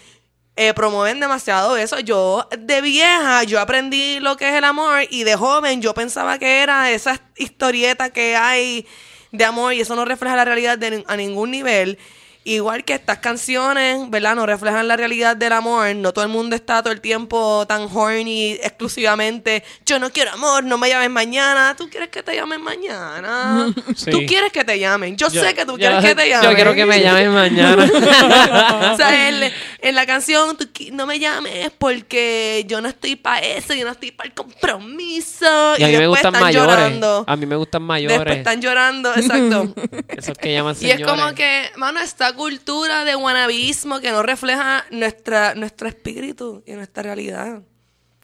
[0.57, 1.99] eh, promueven demasiado eso.
[2.01, 6.39] Yo, de vieja, yo aprendí lo que es el amor y de joven yo pensaba
[6.39, 8.87] que era esa historieta que hay
[9.33, 11.99] de amor y eso no refleja la realidad de, a ningún nivel.
[12.47, 14.35] Igual que estas canciones, ¿verdad?
[14.37, 15.95] No reflejan la realidad del amor.
[15.97, 19.65] No todo el mundo está todo el tiempo tan horny exclusivamente.
[19.87, 21.75] Yo no quiero amor, no me llames mañana.
[21.77, 23.73] ¿Tú quieres que te llamen mañana?
[23.97, 24.11] Sí.
[24.11, 25.17] Tú quieres que te llamen.
[25.17, 26.51] Yo, Yo- sé que tú yo- quieres que te llamen.
[26.51, 27.85] Yo quiero que me llamen mañana.
[28.93, 33.41] o sea, en, en la canción, tú no me llames porque yo no estoy para
[33.41, 35.47] eso, yo no estoy para el compromiso.
[35.79, 36.69] y a mí me después gustan están mayores.
[36.77, 37.25] llorando.
[37.27, 38.37] A mí me gustan Después mayores.
[38.39, 39.75] están llorando, exacto.
[40.09, 41.07] Esos que llaman y es señores.
[41.07, 42.01] como que, mano,
[42.35, 47.63] esta cultura de guanabismo que no refleja nuestra, nuestro espíritu y nuestra realidad.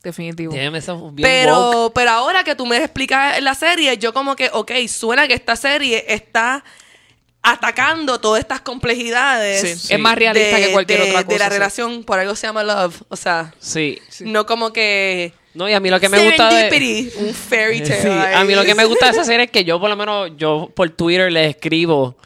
[0.03, 0.53] Definitivo.
[1.21, 5.35] Pero, pero ahora que tú me explicas la serie, yo como que, ok, suena que
[5.35, 6.65] esta serie está
[7.43, 9.61] atacando todas estas complejidades.
[9.61, 9.95] Sí, Sí.
[9.95, 11.33] Es más realista de- que cualquier de- otra cosa.
[11.35, 11.51] De la sí.
[11.53, 13.03] relación, por algo se llama love.
[13.09, 13.99] O sea, Sí.
[14.21, 15.33] no como que.
[15.55, 17.13] No, y a mí lo que me gusta de...
[17.19, 18.03] Un fairy tale.
[18.03, 19.97] Sí, a mí lo que me gusta de esa serie es que yo por lo
[19.97, 22.17] menos, yo por Twitter le escribo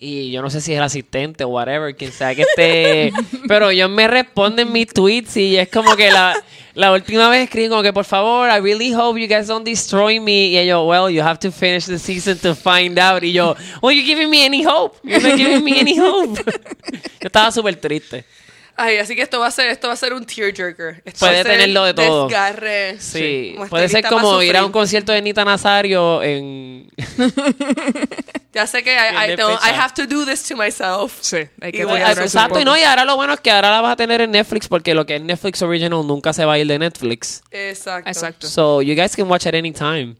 [0.00, 3.12] y yo no sé si es el asistente o whatever, quien sea que esté,
[3.48, 6.36] pero ellos me responden mis tweets y es como que la,
[6.74, 10.20] la última vez escribí como que por favor, I really hope you guys don't destroy
[10.20, 13.56] me y ellos, well, you have to finish the season to find out y yo,
[13.82, 16.38] well, you giving me any hope, you're not giving me any hope.
[17.20, 18.24] yo estaba súper triste.
[18.80, 21.02] Ay, así que esto va a ser, esto va a ser un tearjerker.
[21.04, 22.28] Esto Puede va a ser tenerlo de todo.
[22.28, 23.00] Desgarre.
[23.00, 26.88] Sí, puede ser como ir a un concierto de Nita Nazario en...
[28.52, 29.44] Ya sé que I, I, fecha.
[29.62, 31.18] I have to do this to myself.
[31.20, 33.92] Sí, hay que Exacto, y no, y ahora lo bueno es que ahora la vas
[33.92, 36.66] a tener en Netflix porque lo que es Netflix Original nunca se va a ir
[36.66, 37.42] de Netflix.
[37.50, 38.08] Exacto.
[38.08, 38.46] Exacto.
[38.46, 40.16] So, you guys can watch at any time.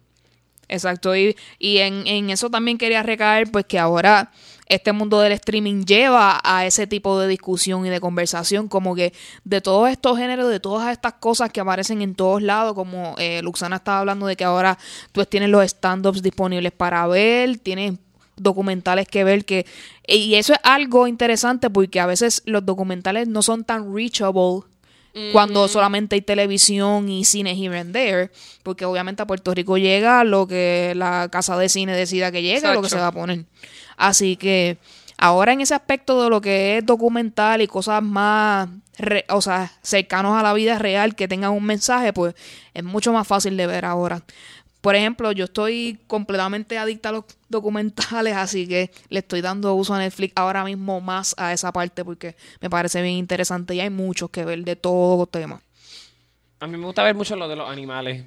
[0.69, 4.31] Exacto, y, y en, en eso también quería recaer, pues que ahora
[4.69, 9.12] este mundo del streaming lleva a ese tipo de discusión y de conversación, como que
[9.45, 13.41] de todos estos géneros, de todas estas cosas que aparecen en todos lados, como eh,
[13.43, 14.79] Luxana estaba hablando de que ahora
[15.12, 17.95] tú tienes los stand-ups disponibles para ver, tienes
[18.37, 19.66] documentales que ver que
[20.07, 24.62] y eso es algo interesante porque a veces los documentales no son tan reachable
[25.33, 28.31] cuando solamente hay televisión y cine here and there,
[28.62, 32.73] porque obviamente a Puerto Rico llega lo que la casa de cine decida que llega,
[32.73, 33.45] lo que se va a poner.
[33.99, 34.78] Así que
[35.18, 39.70] ahora en ese aspecto de lo que es documental y cosas más, re- o sea,
[39.82, 42.34] cercanos a la vida real que tengan un mensaje, pues
[42.72, 44.22] es mucho más fácil de ver ahora.
[44.80, 49.92] Por ejemplo, yo estoy completamente adicta a los documentales, así que le estoy dando uso
[49.92, 53.90] a Netflix ahora mismo más a esa parte porque me parece bien interesante y hay
[53.90, 55.61] muchos que ver de todo tema.
[56.61, 58.24] A mí me gusta ver mucho lo de los animales.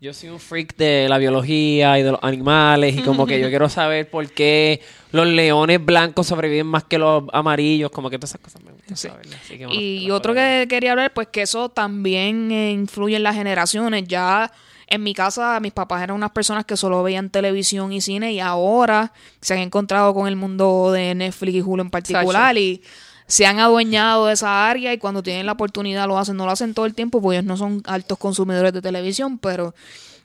[0.00, 3.50] Yo soy un freak de la biología y de los animales y como que yo
[3.50, 4.80] quiero saber por qué
[5.12, 8.94] los leones blancos sobreviven más que los amarillos, como que todas esas cosas me gustan.
[8.94, 13.22] Así que, bueno, Y otro que quería hablar, pues que eso también eh, influye en
[13.22, 14.04] las generaciones.
[14.08, 14.50] Ya
[14.86, 18.40] en mi casa, mis papás eran unas personas que solo veían televisión y cine y
[18.40, 22.80] ahora se han encontrado con el mundo de Netflix y Hulu en particular y
[23.30, 26.36] se han adueñado de esa área y cuando tienen la oportunidad lo hacen.
[26.36, 29.72] No lo hacen todo el tiempo porque ellos no son altos consumidores de televisión, pero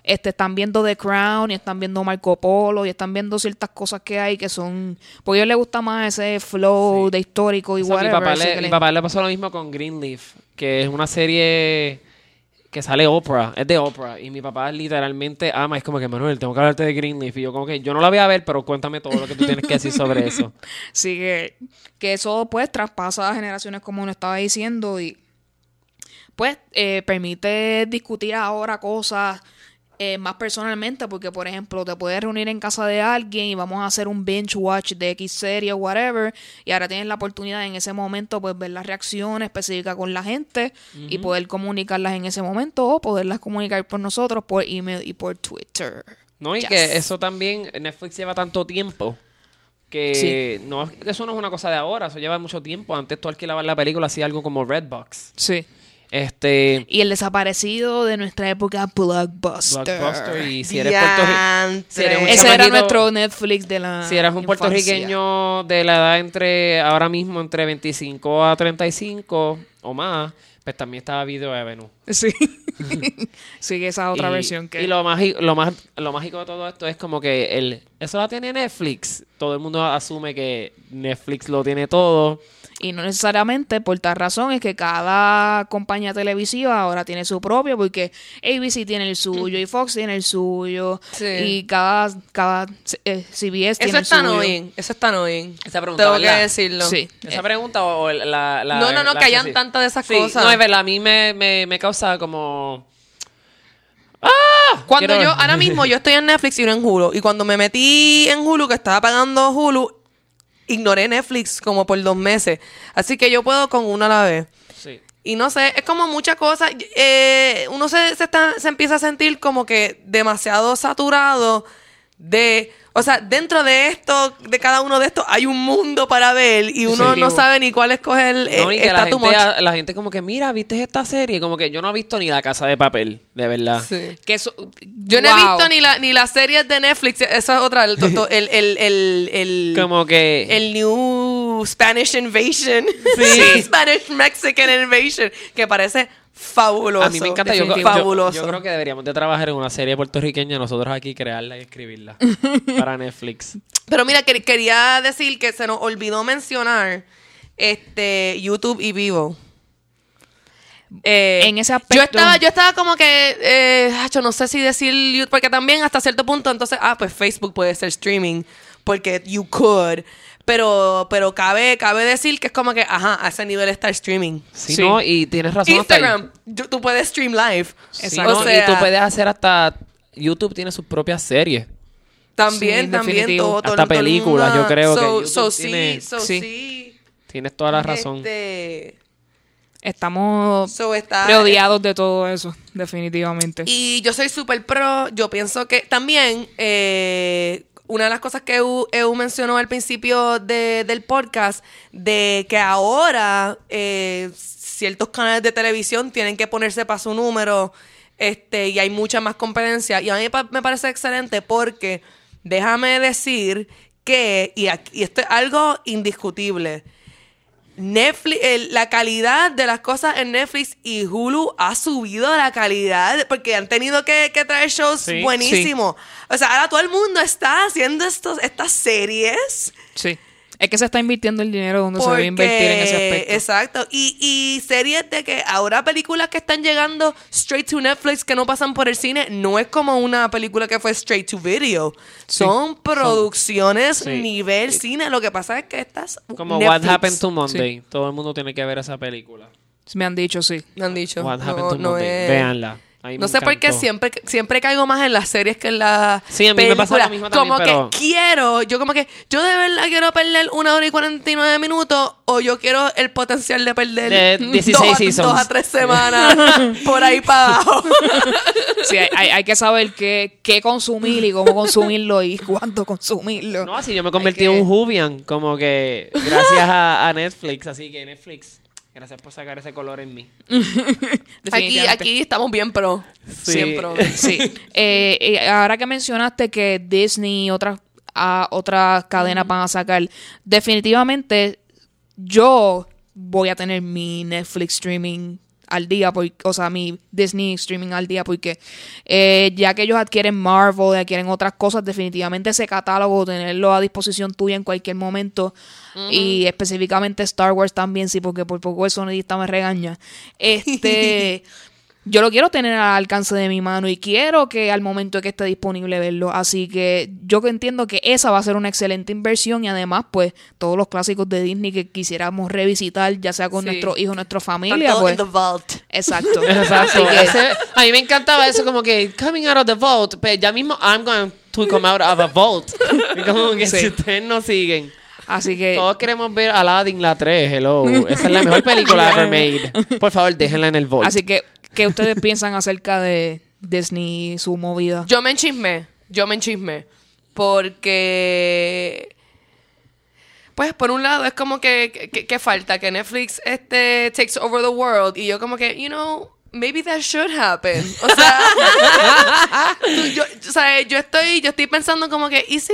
[0.03, 4.01] este, están viendo The Crown y están viendo Marco Polo y están viendo ciertas cosas
[4.01, 4.97] que hay que son...
[5.23, 8.19] Porque a ellos les gusta más ese flow de histórico y O sea, mi whatever,
[8.19, 11.99] papá, así le, mi papá le pasó lo mismo con Greenleaf, que es una serie
[12.76, 16.38] que sale Oprah, es de Oprah, y mi papá literalmente ama, es como que Manuel,
[16.38, 18.43] tengo que hablarte de Greenleaf, y yo como que yo no la voy a ver,
[18.43, 20.51] pero cuéntame todo lo que tú tienes que decir sobre eso.
[20.91, 21.57] Sí, que,
[21.97, 25.17] que eso pues traspasa generaciones como uno estaba diciendo y
[26.36, 29.39] pues eh, permite discutir ahora cosas
[29.99, 33.79] eh, más personalmente porque por ejemplo te puedes reunir en casa de alguien y vamos
[33.79, 36.33] a hacer un binge watch de X serie o whatever
[36.65, 40.23] y ahora tienes la oportunidad en ese momento pues ver las reacciones específicas con la
[40.23, 40.73] gente
[41.09, 45.37] y poder comunicarlas en ese momento o poderlas comunicar por nosotros por email y por
[45.37, 46.03] Twitter.
[46.39, 46.69] No, y Yes.
[46.69, 49.17] que eso también, Netflix lleva tanto tiempo
[49.89, 52.95] que no, eso no es una cosa de ahora, eso lleva mucho tiempo.
[52.95, 55.33] Antes tú alquilabas la película, hacía algo como Redbox.
[55.35, 55.65] Sí.
[56.16, 59.99] Este, Y el desaparecido de nuestra época, Blockbuster.
[59.99, 62.03] Blockbuster, y si eres, puertorri- si.
[62.03, 64.68] Ese era nuestro Netflix de la Si eras un infancia.
[64.68, 70.32] puertorriqueño de la edad entre, ahora mismo, entre 25 a 35 o más,
[70.63, 71.89] pues también estaba Video Avenue.
[72.07, 72.30] Sí.
[73.59, 74.82] sí, esa otra y, versión que...
[74.84, 78.18] y lo, magi- lo, más, lo mágico de todo esto es como que el, eso
[78.18, 79.24] la tiene Netflix.
[79.38, 82.39] Todo el mundo asume que Netflix lo tiene todo.
[82.80, 87.78] Y no necesariamente por tal razón es que cada compañía televisiva ahora tiene su propio,
[87.78, 88.11] porque
[88.43, 91.26] ABC tiene el suyo y Fox tiene el suyo Sí.
[91.26, 92.65] y cada, cada
[93.05, 94.30] eh, CBS tiene Eso el está suyo.
[94.32, 94.73] annoying.
[94.76, 95.55] Eso está annoying.
[95.65, 96.39] Esa pregunta, Tengo que ¿verdad?
[96.41, 96.86] decirlo.
[96.89, 97.07] Sí.
[97.26, 99.53] ¿Esa pregunta o la, la- No, no, no, la que hayan sí?
[99.53, 100.43] tantas de esas Sí, cosas.
[100.43, 102.86] No, es verdad, a mí me, me, me causa como...
[104.88, 107.11] Cuando Quiero- yo, ahora mismo yo estoy en Netflix y no en Hulu.
[107.13, 109.91] Y cuando me metí en Hulu, que estaba pagando Hulu,
[110.68, 112.59] ignoré Netflix como por dos meses.
[112.93, 114.47] Así que yo puedo con una a la vez.
[114.78, 115.01] Sí.
[115.24, 116.72] Y no sé, es como muchas cosas.
[116.95, 121.66] eh, uno se, se, está- se empieza a sentir como que demasiado saturado
[122.18, 122.72] de.
[122.97, 126.70] O sea, dentro de esto, de cada uno de estos, hay un mundo para ver
[126.74, 127.20] y uno Sí.
[127.20, 128.47] no sabe ni cuál escoger.
[128.49, 131.41] eh, No, que la gente, la gente como que, mira, ¿viste esta serie?
[131.41, 133.84] Como que yo no he visto ni La Casa de Papel, de verdad.
[133.86, 134.16] Sí.
[134.26, 134.55] Que eso,
[135.05, 137.20] Yo no he visto ni, la, ni las series de Netflix.
[137.20, 137.84] Esa es otra.
[137.84, 140.47] El, el, el, el, el- Como que...
[140.49, 142.86] el New Spanish Invasion.
[143.18, 143.61] Sí.
[143.63, 145.30] Spanish Mexican Invasion.
[145.53, 146.07] Que parece
[146.38, 147.05] fabuloso.
[147.07, 147.55] a mí me encanta.
[147.55, 148.36] Yo, yo- fabuloso.
[148.41, 152.17] yo creo que deberíamos de trabajar en una serie puertorriqueña, nosotros aquí crearla y escribirla
[152.77, 153.57] para Netflix.
[153.88, 157.03] Pero mira, quer- quería decir que se nos olvidó mencionar
[157.57, 159.38] este YouTube y Vivo.
[161.03, 164.59] Eh, En ese aspecto- Yo estaba, yo estaba como que, eh, hacho, no sé si
[164.61, 168.43] decir YouTube, porque también hasta cierto punto, entonces, ah, pues Facebook puede ser streaming,
[168.83, 170.03] porque you could.
[170.45, 173.93] Pero, pero cabe, cabe decir que es como que, ajá, a ese nivel está el
[173.93, 174.41] streaming.
[174.53, 174.81] Sí, Sí.
[174.83, 175.01] ¿no?
[175.01, 175.73] Y tienes razón.
[175.75, 177.65] Instagram, yo- tú puedes stream live.
[177.91, 178.31] Sí, Exacto.
[178.33, 178.39] ¿no?
[178.39, 179.75] O sea, y tú puedes hacer hasta...
[180.17, 181.67] YouTube tiene sus propias series.
[182.35, 183.17] También, Sí, también.
[183.17, 183.47] definitivo.
[183.47, 186.39] Todo, todo- Hasta todo películas, yo creo que so, YouTube so sí, tiene- so Sí.
[186.39, 186.99] sí.
[187.27, 188.17] Tienes toda la razón.
[188.17, 188.97] Este,
[189.81, 193.63] Estamos so está- rodeados de todo eso, definitivamente.
[193.67, 195.09] Y yo soy súper pro.
[195.09, 200.83] Yo pienso que también eh, una de las cosas que Eu, mencionó al principio de-
[200.86, 207.13] del podcast, de que ahora eh, ciertos canales de televisión tienen que ponerse para su
[207.13, 207.71] número
[208.17, 210.01] este, y hay mucha más competencia.
[210.01, 212.01] Y a mí me parece excelente porque
[212.43, 213.67] déjame decir
[214.03, 216.83] que, y, aquí- y esto es algo indiscutible,
[217.78, 223.28] Netflix, el- la calidad de las cosas en Netflix y Hulu ha subido la calidad
[223.28, 225.95] porque han tenido que, que traer shows Sí, buenísimos.
[226.30, 229.73] O sea, ahora todo el mundo está haciendo estos, estas series.
[229.95, 230.17] Sí.
[230.59, 233.33] Es que se está invirtiendo el dinero donde se debe invertir en ese porque- aspecto.
[233.33, 233.87] Exacto.
[233.91, 238.45] Y, y series de que ahora películas que están llegando straight to Netflix que no
[238.45, 241.93] pasan por el cine, no es como una película que fue straight to video.
[242.27, 244.09] Son producciones sí.
[244.21, 245.09] nivel cine.
[245.09, 246.19] Lo que pasa es que estas.
[246.35, 246.83] Como Netflix.
[246.85, 247.81] What Happened to Monday.
[247.89, 249.49] Todo el mundo tiene que ver esa película.
[249.93, 250.63] Me han dicho, sí.
[250.75, 251.21] Me han dicho.
[251.23, 252.07] What No, Happened to no Monday.
[252.23, 252.77] es- Véanla.
[253.19, 256.47] No sé por qué siempre, siempre caigo más en las series que en las Sí,
[256.47, 259.41] a mí me pasa lo mismo también, Como pero- que quiero, yo como que, yo
[259.43, 263.75] de verdad quiero perder una hora y 49 minutos o yo quiero el potencial de
[263.75, 265.27] perder De 16 dos, a- seasons.
[265.29, 266.35] dos a tres semanas
[266.85, 267.83] por ahí para abajo.
[268.85, 273.65] Sí, hay, hay- hay que saber qué, qué consumir y cómo consumirlo y cuánto consumirlo.
[273.65, 277.65] No, así yo me convertí que- en un Jubian, como que gracias a, a Netflix,
[277.67, 278.61] así que Netflix,
[278.95, 280.29] gracias por sacar ese color en mí.
[281.51, 283.03] Aquí, aquí estamos bien pro.
[283.27, 283.51] Sí.
[283.51, 284.05] Siempre.
[284.11, 284.39] Sí.
[284.77, 287.79] Eh, eh, ahora que mencionaste que Disney y otras,
[288.13, 290.09] ah, otras cadenas van a sacar,
[290.43, 291.59] definitivamente
[292.17, 295.37] yo voy a tener mi Netflix streaming
[295.68, 298.59] al día, porque, o sea, mi Disney streaming al día, porque
[299.05, 304.34] eh, ya que ellos adquieren Marvel, adquieren otras cosas, definitivamente ese catálogo, tenerlo a disposición
[304.34, 305.53] tuya en cualquier momento,
[306.11, 309.97] y específicamente Star Wars también, sí, porque por poco el sonidista me regaña.
[310.39, 311.43] Este.
[312.07, 315.21] Yo lo quiero tener al alcance de mi mano y quiero que al momento de
[315.23, 316.29] que esté disponible verlo.
[316.31, 320.05] Así que yo que entiendo que esa va a ser una excelente inversión y además,
[320.11, 323.71] pues, todos los clásicos de Disney que quisiéramos revisitar, ya sea con Sí.
[323.71, 325.13] nuestros hijos, nuestra familia, pues.
[325.13, 325.65] in the vault.
[325.89, 326.43] Exacto.
[326.47, 327.03] Exacto.
[327.07, 330.15] Así que- Ese- a mí me encantaba eso como que coming out of the vault,
[330.21, 332.69] pero ya mismo I'm going to come out of a vault.
[333.17, 333.77] Y como que Sí.
[333.79, 334.91] si ustedes no siguen.
[335.27, 337.89] Así que Todos queremos ver Aladdin la 3, hello.
[338.07, 339.97] Esa es la mejor película ever made.
[339.97, 341.07] Por favor, déjenla en el vault.
[341.07, 341.43] Así que,
[341.76, 345.05] ¿qué ustedes piensan acerca de Disney y su movida?
[345.07, 346.88] Yo me enchismé, yo me enchismé.
[347.36, 349.15] Porque.
[350.55, 354.69] Pues por un lado es como que, que, falta que Netflix este takes over the
[354.69, 355.17] world.
[355.17, 357.84] Y yo como que, you know, maybe that should happen.
[358.01, 358.39] O sea,
[360.13, 362.73] yo, o sea, yo estoy, yo estoy pensando como que, ¿y si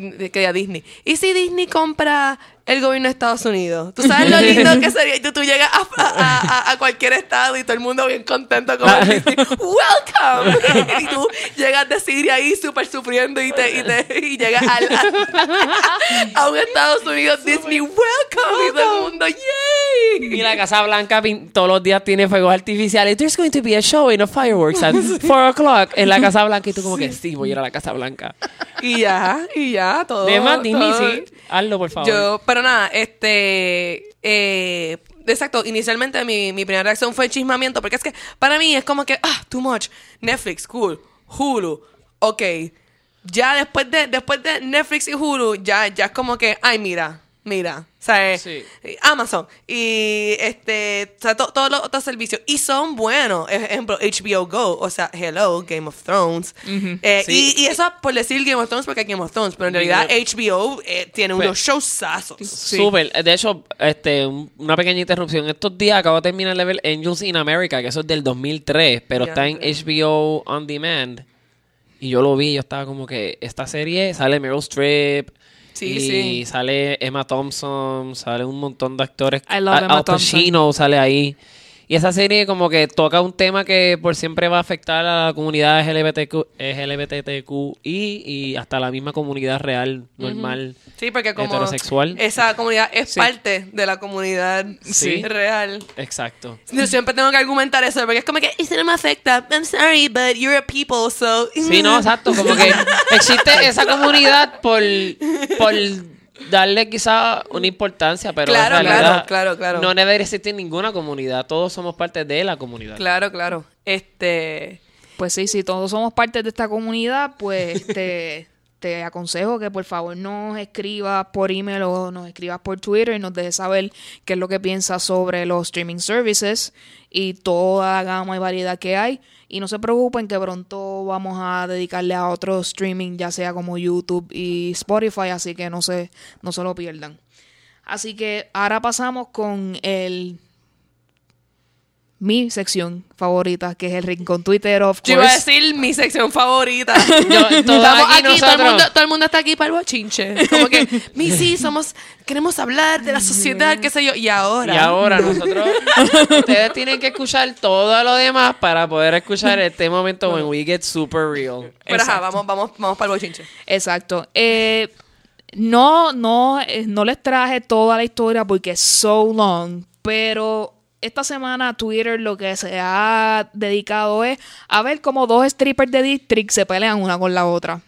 [0.00, 0.82] que ya Disney?
[1.04, 3.94] ¿Y si Disney compra el gobierno de Estados Unidos?
[3.94, 5.16] ¿Tú sabes lo lindo que sería?
[5.16, 8.22] Y tú, tú llegas a, a- a- a cualquier estado y todo el mundo bien
[8.24, 9.36] contento como Disney.
[9.36, 10.94] ¡Welcome!
[11.02, 14.88] y tú llegas de Siria ahí súper sufriendo y, te, y, te, y llegas al-
[14.94, 17.80] a, a un Estados Unidos Disney.
[17.80, 18.68] ¡Welcome!
[18.68, 20.34] Y todo el mundo, ¡yay!
[20.38, 21.22] Y la Casa Blanca
[21.52, 23.16] todos los días tiene fuegos artificiales.
[23.16, 24.94] There's going to be a showing of fireworks at
[25.26, 26.70] 4 o'clock en la Casa Blanca.
[26.70, 28.34] Y tú como que sí, voy a ir a la Casa Blanca.
[28.80, 30.26] Y ya, y ya, todo.
[30.26, 31.10] De más, todo.
[31.10, 31.24] sí.
[31.48, 32.08] Hazlo, por favor.
[32.08, 34.10] Yo, pero nada, este.
[34.22, 38.84] eh, exacto, inicialmente mi, mi primera reacción fue chismamiento, porque es que para mí es
[38.84, 39.88] como que, ah, too much.
[40.20, 41.00] Netflix, cool.
[41.26, 41.80] Hulu,
[42.18, 42.42] ok.
[43.24, 47.22] Ya después de, después de Netflix y Hulu, ya, ya es como que, ay, mira,
[47.44, 47.86] mira.
[48.00, 48.62] O sea, Sí.
[49.00, 52.42] Amazon y este, o sea, to- todos los otros servicios.
[52.46, 53.50] Y son buenos.
[53.50, 56.54] Ejemplo, HBO Go, o sea, hello, Game of Thrones.
[56.66, 57.54] Eh, Sí.
[57.56, 59.74] y, y eso por decir Game of Thrones porque hay Game of Thrones, pero en
[59.74, 62.46] realidad HBO eh, tiene Pues- unos showsazos.
[62.46, 63.10] Súper.
[63.10, 65.48] De hecho, este, un- una pequeña interrupción.
[65.48, 69.24] Estos días acabo de terminar Level Angels in America, que eso es del 2003, pero
[69.24, 69.58] Ya, está en.
[69.62, 71.24] HBO On Demand.
[72.00, 75.30] Y yo lo vi, yo estaba como que esta serie sale Meryl Streep.
[75.74, 76.46] Sí, y sí.
[76.46, 79.42] sale Emma Thompson, sale un montón de actores.
[79.50, 81.36] I love Emma Al Pacino sale ahí.
[81.86, 85.26] Y esa serie como que toca un tema que por siempre va a afectar a
[85.26, 90.76] la comunidad LGBTQ, LGBTQI y hasta la misma comunidad real, normal.
[90.98, 92.16] Sí, porque como Heterosexual.
[92.18, 93.20] esa comunidad es Sí.
[93.20, 95.22] parte de la comunidad Sí.
[95.22, 95.84] real.
[95.96, 96.58] Exacto.
[96.72, 99.46] Yo siempre tengo que argumentar eso, porque es como que, eso no me afecta.
[99.50, 101.48] I'm sorry, but you're a people, so...
[101.54, 102.32] Sí, no, exacto.
[102.34, 102.72] Como que
[103.12, 104.80] existe esa comunidad por,
[105.58, 105.74] por
[106.50, 109.80] darle quizá una importancia, pero Claro, en realidad claro, claro, claro.
[109.80, 111.46] no debe existir ninguna comunidad.
[111.46, 112.96] Todos somos parte de la comunidad.
[112.96, 113.64] Claro, claro.
[113.84, 114.80] Este...
[115.16, 118.48] Pues sí, si todos somos parte de esta comunidad, pues te,
[118.84, 123.18] te aconsejo que por favor nos escribas por email o nos escribas por Twitter y
[123.18, 123.90] nos dejes saber
[124.26, 126.74] qué es lo que piensas sobre los streaming services
[127.08, 129.22] y toda la gama y variedad que hay.
[129.48, 133.78] Y no se preocupen que pronto vamos a dedicarle a otro streaming, ya sea como
[133.78, 136.10] YouTube y Spotify, así que no se,
[136.42, 137.18] no se lo pierdan.
[137.86, 140.38] Así que ahora pasamos con el
[142.24, 145.50] mi sección favorita, que es el Rincón Twitter, of Yo iba a course.
[145.52, 146.94] decir mi sección favorita.
[147.28, 149.72] Yo- todos Estamos aquí aquí, todo, el mundo, todo el mundo está aquí para el
[149.74, 150.48] bochinche.
[150.48, 151.94] Como que, mi sí, somos,
[152.24, 154.14] queremos hablar de la sociedad, qué sé yo.
[154.14, 154.74] Y ahora.
[154.74, 155.68] Y ahora nosotros,
[156.38, 160.80] ustedes tienen que escuchar todo lo demás para poder escuchar este momento when we get
[160.80, 161.70] super real.
[161.84, 163.44] Pero ajá, vamos, vamos, vamos para el bochinche.
[163.66, 164.26] Exacto.
[164.32, 164.88] Eh,
[165.52, 170.72] no, no, eh, no les traje toda la historia porque es so long, pero
[171.04, 174.38] esta semana Twitter lo que se ha dedicado es
[174.68, 177.80] a ver cómo dos strippers de District se pelean una con la otra.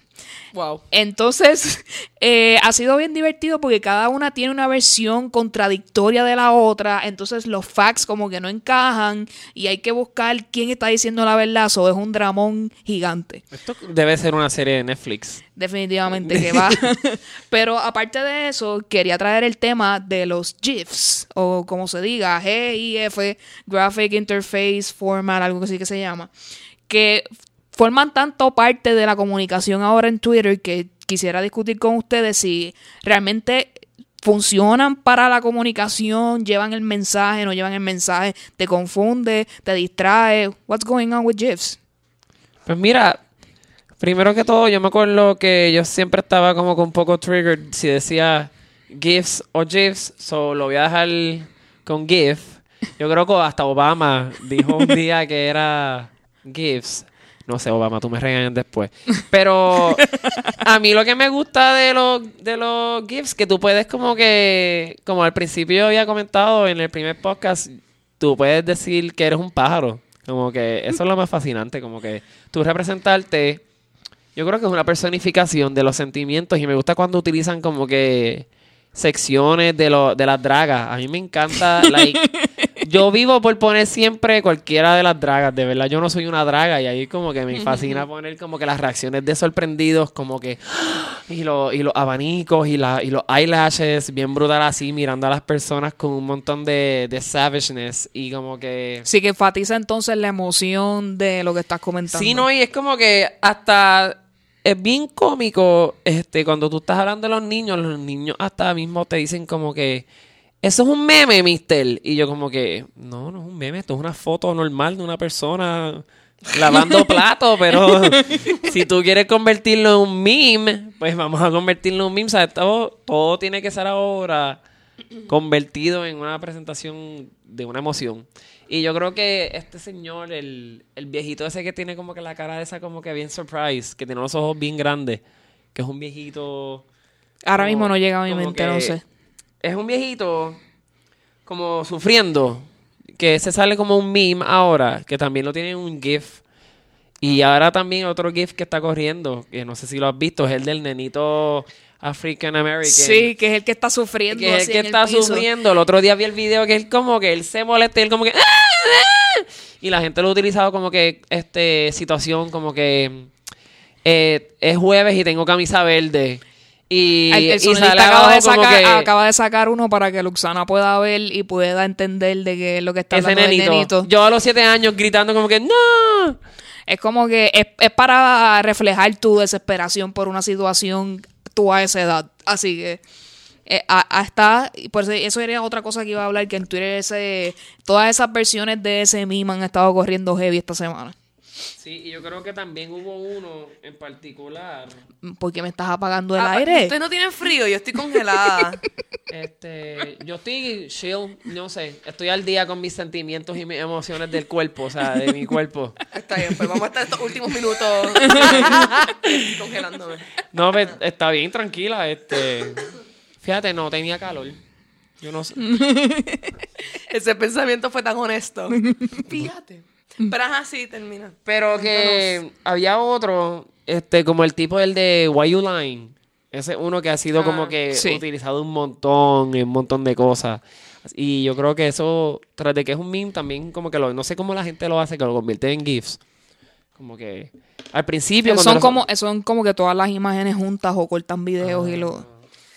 [0.53, 0.83] Wow.
[0.91, 1.85] Entonces,
[2.21, 7.03] eh, ha sido bien divertido porque cada una tiene una versión contradictoria de la otra.
[7.05, 11.37] Entonces, los facts como que no encajan y hay que buscar quién está diciendo la
[11.37, 11.67] verdad.
[11.67, 13.45] Eso es un dramón gigante.
[13.51, 15.43] Esto debe ser una serie de Netflix.
[15.55, 16.69] Definitivamente que va.
[17.51, 22.41] Pero aparte de eso, quería traer el tema de los GIFs, o como se diga,
[22.41, 23.19] GIF,
[23.67, 26.31] Graphic Interface Format, algo así que se llama,
[26.89, 27.25] que
[27.77, 32.75] forman tanto parte de la comunicación ahora en Twitter que quisiera discutir con ustedes si
[33.03, 33.71] realmente
[34.23, 40.51] funcionan para la comunicación, llevan el mensaje, no llevan el mensaje, te confunde, te distrae.
[40.67, 41.79] What's going on with GIFs?
[42.65, 43.21] Pues mira,
[43.99, 47.73] primero que todo, yo me acuerdo que yo siempre estaba como con un poco triggered
[47.73, 48.51] si decía
[48.89, 51.09] GIFs o GIFs, so lo voy a dejar
[51.85, 52.41] con GIF.
[52.99, 56.11] Yo creo que hasta Obama dijo un día que era
[56.43, 57.05] GIFs.
[57.47, 58.91] No sé, Obama, tú me regañas después.
[59.31, 59.97] Pero
[60.59, 64.17] a mí lo que me gusta de los, de los GIFs, que tú puedes como
[64.17, 67.69] que, como al principio había comentado en el primer podcast,
[68.19, 70.01] tú puedes decir que eres un pájaro.
[70.27, 72.21] Como que eso es lo más fascinante, como que
[72.51, 73.61] tú representarte,
[74.35, 77.87] yo creo que es una personificación de los sentimientos y me gusta cuando utilizan como
[77.87, 78.47] que
[78.93, 80.89] secciones de, lo, de las dragas.
[80.91, 82.19] A mí me encanta, like,
[82.89, 85.87] yo vivo por poner siempre cualquiera de las dragas, de verdad.
[85.87, 88.81] Yo no soy una draga y ahí como que me fascina poner como que las
[88.81, 90.59] reacciones de sorprendidos, como que
[91.29, 95.31] y, lo- y los abanicos y, la, y los eyelashes bien brutal así, mirando a
[95.31, 99.01] las personas con un montón de, de savageness y como que...
[99.05, 102.19] Sí que enfatiza entonces la emoción de lo que estás comentando.
[102.25, 104.23] Sí, no, y es como que hasta
[104.65, 109.05] es bien cómico este cuando tú estás hablando de los niños, los niños hasta mismo
[109.05, 110.07] te dicen como que
[110.67, 112.01] eso es un meme, mister.
[112.03, 115.05] Y yo como que, no, no es un meme, esto es una foto normal de
[115.05, 116.05] una persona
[116.59, 118.03] lavando plato, pero
[118.73, 122.27] si tú quieres convertirlo en un meme, pues vamos a convertirlo en un meme.
[122.27, 124.63] O sea, todo, todo tiene que ser ahora
[125.27, 128.27] convertido en una presentación de una emoción.
[128.69, 132.35] Y yo creo que este señor, el, el viejito ese que tiene como que la
[132.35, 135.21] cara de esa como que bien surprise, que tiene los ojos bien grandes,
[135.73, 136.85] que es un viejito...
[137.45, 139.03] Ahora como- mismo no llega a mi mente, que no sé.
[139.67, 140.55] Es un viejito
[141.45, 142.63] como sufriendo,
[143.19, 146.41] que se sale como un meme ahora, que también lo tiene un GIF.
[147.21, 150.47] Y ahora también otro GIF que está corriendo, que no sé si lo has visto,
[150.47, 151.65] es el del nenito
[151.99, 152.85] African American.
[152.93, 154.39] Sí, que es el que está sufriendo.
[154.41, 155.73] Que es el que está sufriendo.
[155.73, 158.09] El otro día vi el video que él como que él se molesta y él
[158.09, 158.31] como que...
[158.31, 159.45] "Ah, ah",
[159.81, 163.25] Y la gente lo ha utilizado como que este situación como que
[164.05, 166.39] eh, es jueves y tengo camisa verde.
[166.89, 170.23] Y, El, el y sale acaba, de sacar, que acaba de sacar uno para que
[170.23, 173.71] Luxana pueda ver y pueda entender de qué es lo que está ese hablando nenito.
[173.71, 174.05] nenito.
[174.07, 176.39] Yo a los siete años gritando como que ¡No!
[176.87, 182.01] Es como que es, es para reflejar tu desesperación por una situación tú a esa
[182.01, 182.31] edad.
[182.45, 183.01] Así que
[183.65, 186.99] eh, hasta por eso, eso era otra cosa que iba a hablar que en Twitter
[186.99, 191.13] ese todas esas versiones de ese meme han estado corriendo heavy esta semana.
[191.57, 194.89] Sí, y yo creo que también hubo uno en particular.
[195.39, 196.83] ¿Por qué me estás apagando el Ah, aire?
[196.83, 198.73] Ustedes no tienen frío, yo estoy congelada.
[199.29, 204.31] Este, yo estoy chill, no sé, estoy al día con mis sentimientos y mis emociones
[204.31, 205.95] del cuerpo, o sea, de mi cuerpo.
[206.15, 207.77] Está bien, pues vamos a estar estos últimos minutos
[209.59, 210.17] congelándome.
[210.53, 212.73] No, pues, está bien, tranquila, este.
[213.41, 214.47] Fíjate, no tenía calor.
[215.21, 215.55] Yo no sé.
[217.11, 218.69] Ese pensamiento fue tan honesto.
[219.29, 219.83] Fíjate.
[220.31, 221.33] Pero ajá, sí, termina.
[221.45, 226.09] Pero que había otro, este, como el tipo del de Why You Line.
[226.51, 228.15] Ese es uno que ha sido como Ah, que sí.
[228.15, 230.61] utilizado un montón, en un montón de cosas.
[231.15, 234.13] Y yo creo que eso, tras de que es un meme, también como que lo,
[234.15, 236.19] no sé cómo la gente lo hace, que lo convierte en GIFs.
[236.97, 237.51] Como que
[237.93, 238.55] al principio...
[238.55, 241.97] cuando son los- como son como que todas las imágenes juntas o cortan videos y
[241.97, 242.25] lo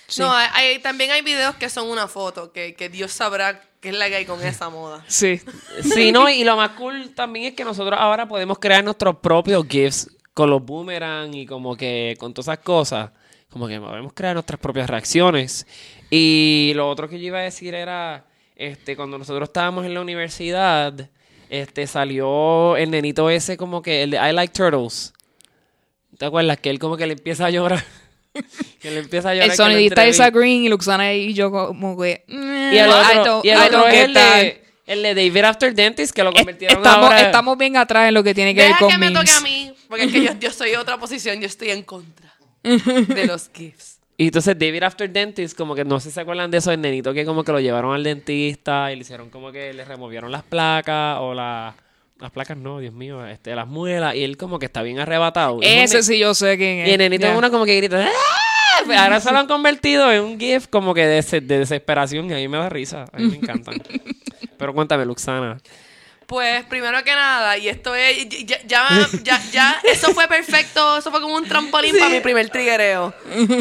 [0.07, 0.21] Sí.
[0.21, 3.89] No, hay, hay- también hay videos que son una foto, que, que Dios sabrá qué
[3.89, 5.03] es la que hay con esa moda.
[5.07, 5.39] Sí.
[5.82, 9.65] Sí, no, y lo más cool también es que nosotros ahora podemos crear nuestros propios
[9.67, 13.11] GIFs con los boomerang y como que con todas esas cosas.
[13.49, 15.65] Como que podemos crear nuestras propias reacciones.
[16.11, 18.25] Y lo otro que yo iba a decir era,
[18.55, 21.09] este, cuando nosotros estábamos en la universidad,
[21.49, 25.13] este, salió el nenito ese como que, el de I Like Turtles.
[26.17, 26.59] ¿Te acuerdas?
[26.59, 27.84] Que él como que le empieza a llorar.
[28.82, 29.49] que le empieza a llorar.
[29.51, 30.07] El sonidista.
[30.07, 33.88] Isa Green y Luxana y yo como que Y el "Mm, otro, y el otro
[33.88, 34.36] es el that".
[34.38, 37.21] de, el de David After Dentist, que lo convirtieron estamos, ahora...
[37.21, 39.38] estamos bien atrás en lo que tiene que ver Deja con que me toque memes.
[39.38, 43.25] a mí, porque es que yo, yo soy otra posición, yo estoy en contra de
[43.27, 43.99] los GIFs.
[44.17, 46.82] Y entonces David After Dentist, como que no sé si se acuerdan de eso, el
[46.82, 50.30] nenito que como que lo llevaron al dentista y le hicieron como que le removieron
[50.32, 51.73] las placas o la
[52.20, 55.59] las placas no, Dios mío, este, las muelas, y él como que está bien arrebatado.
[55.61, 56.89] Ese sí yo sé quién es.
[56.89, 57.38] Y el nenito Ya.
[57.38, 59.03] uno como que grita, "¡Ah!".
[59.03, 62.38] Ahora se lo han convertido en un gif como que de, de desesperación y a
[62.38, 63.82] mí me da risa, a mí me encantan.
[64.57, 65.57] Pero cuéntame, Luxana.
[66.26, 68.89] Pues primero que nada, y esto es, ya, ya,
[69.24, 73.13] ya, ya, eso fue perfecto, eso fue como un trampolín para mi primer triguereo.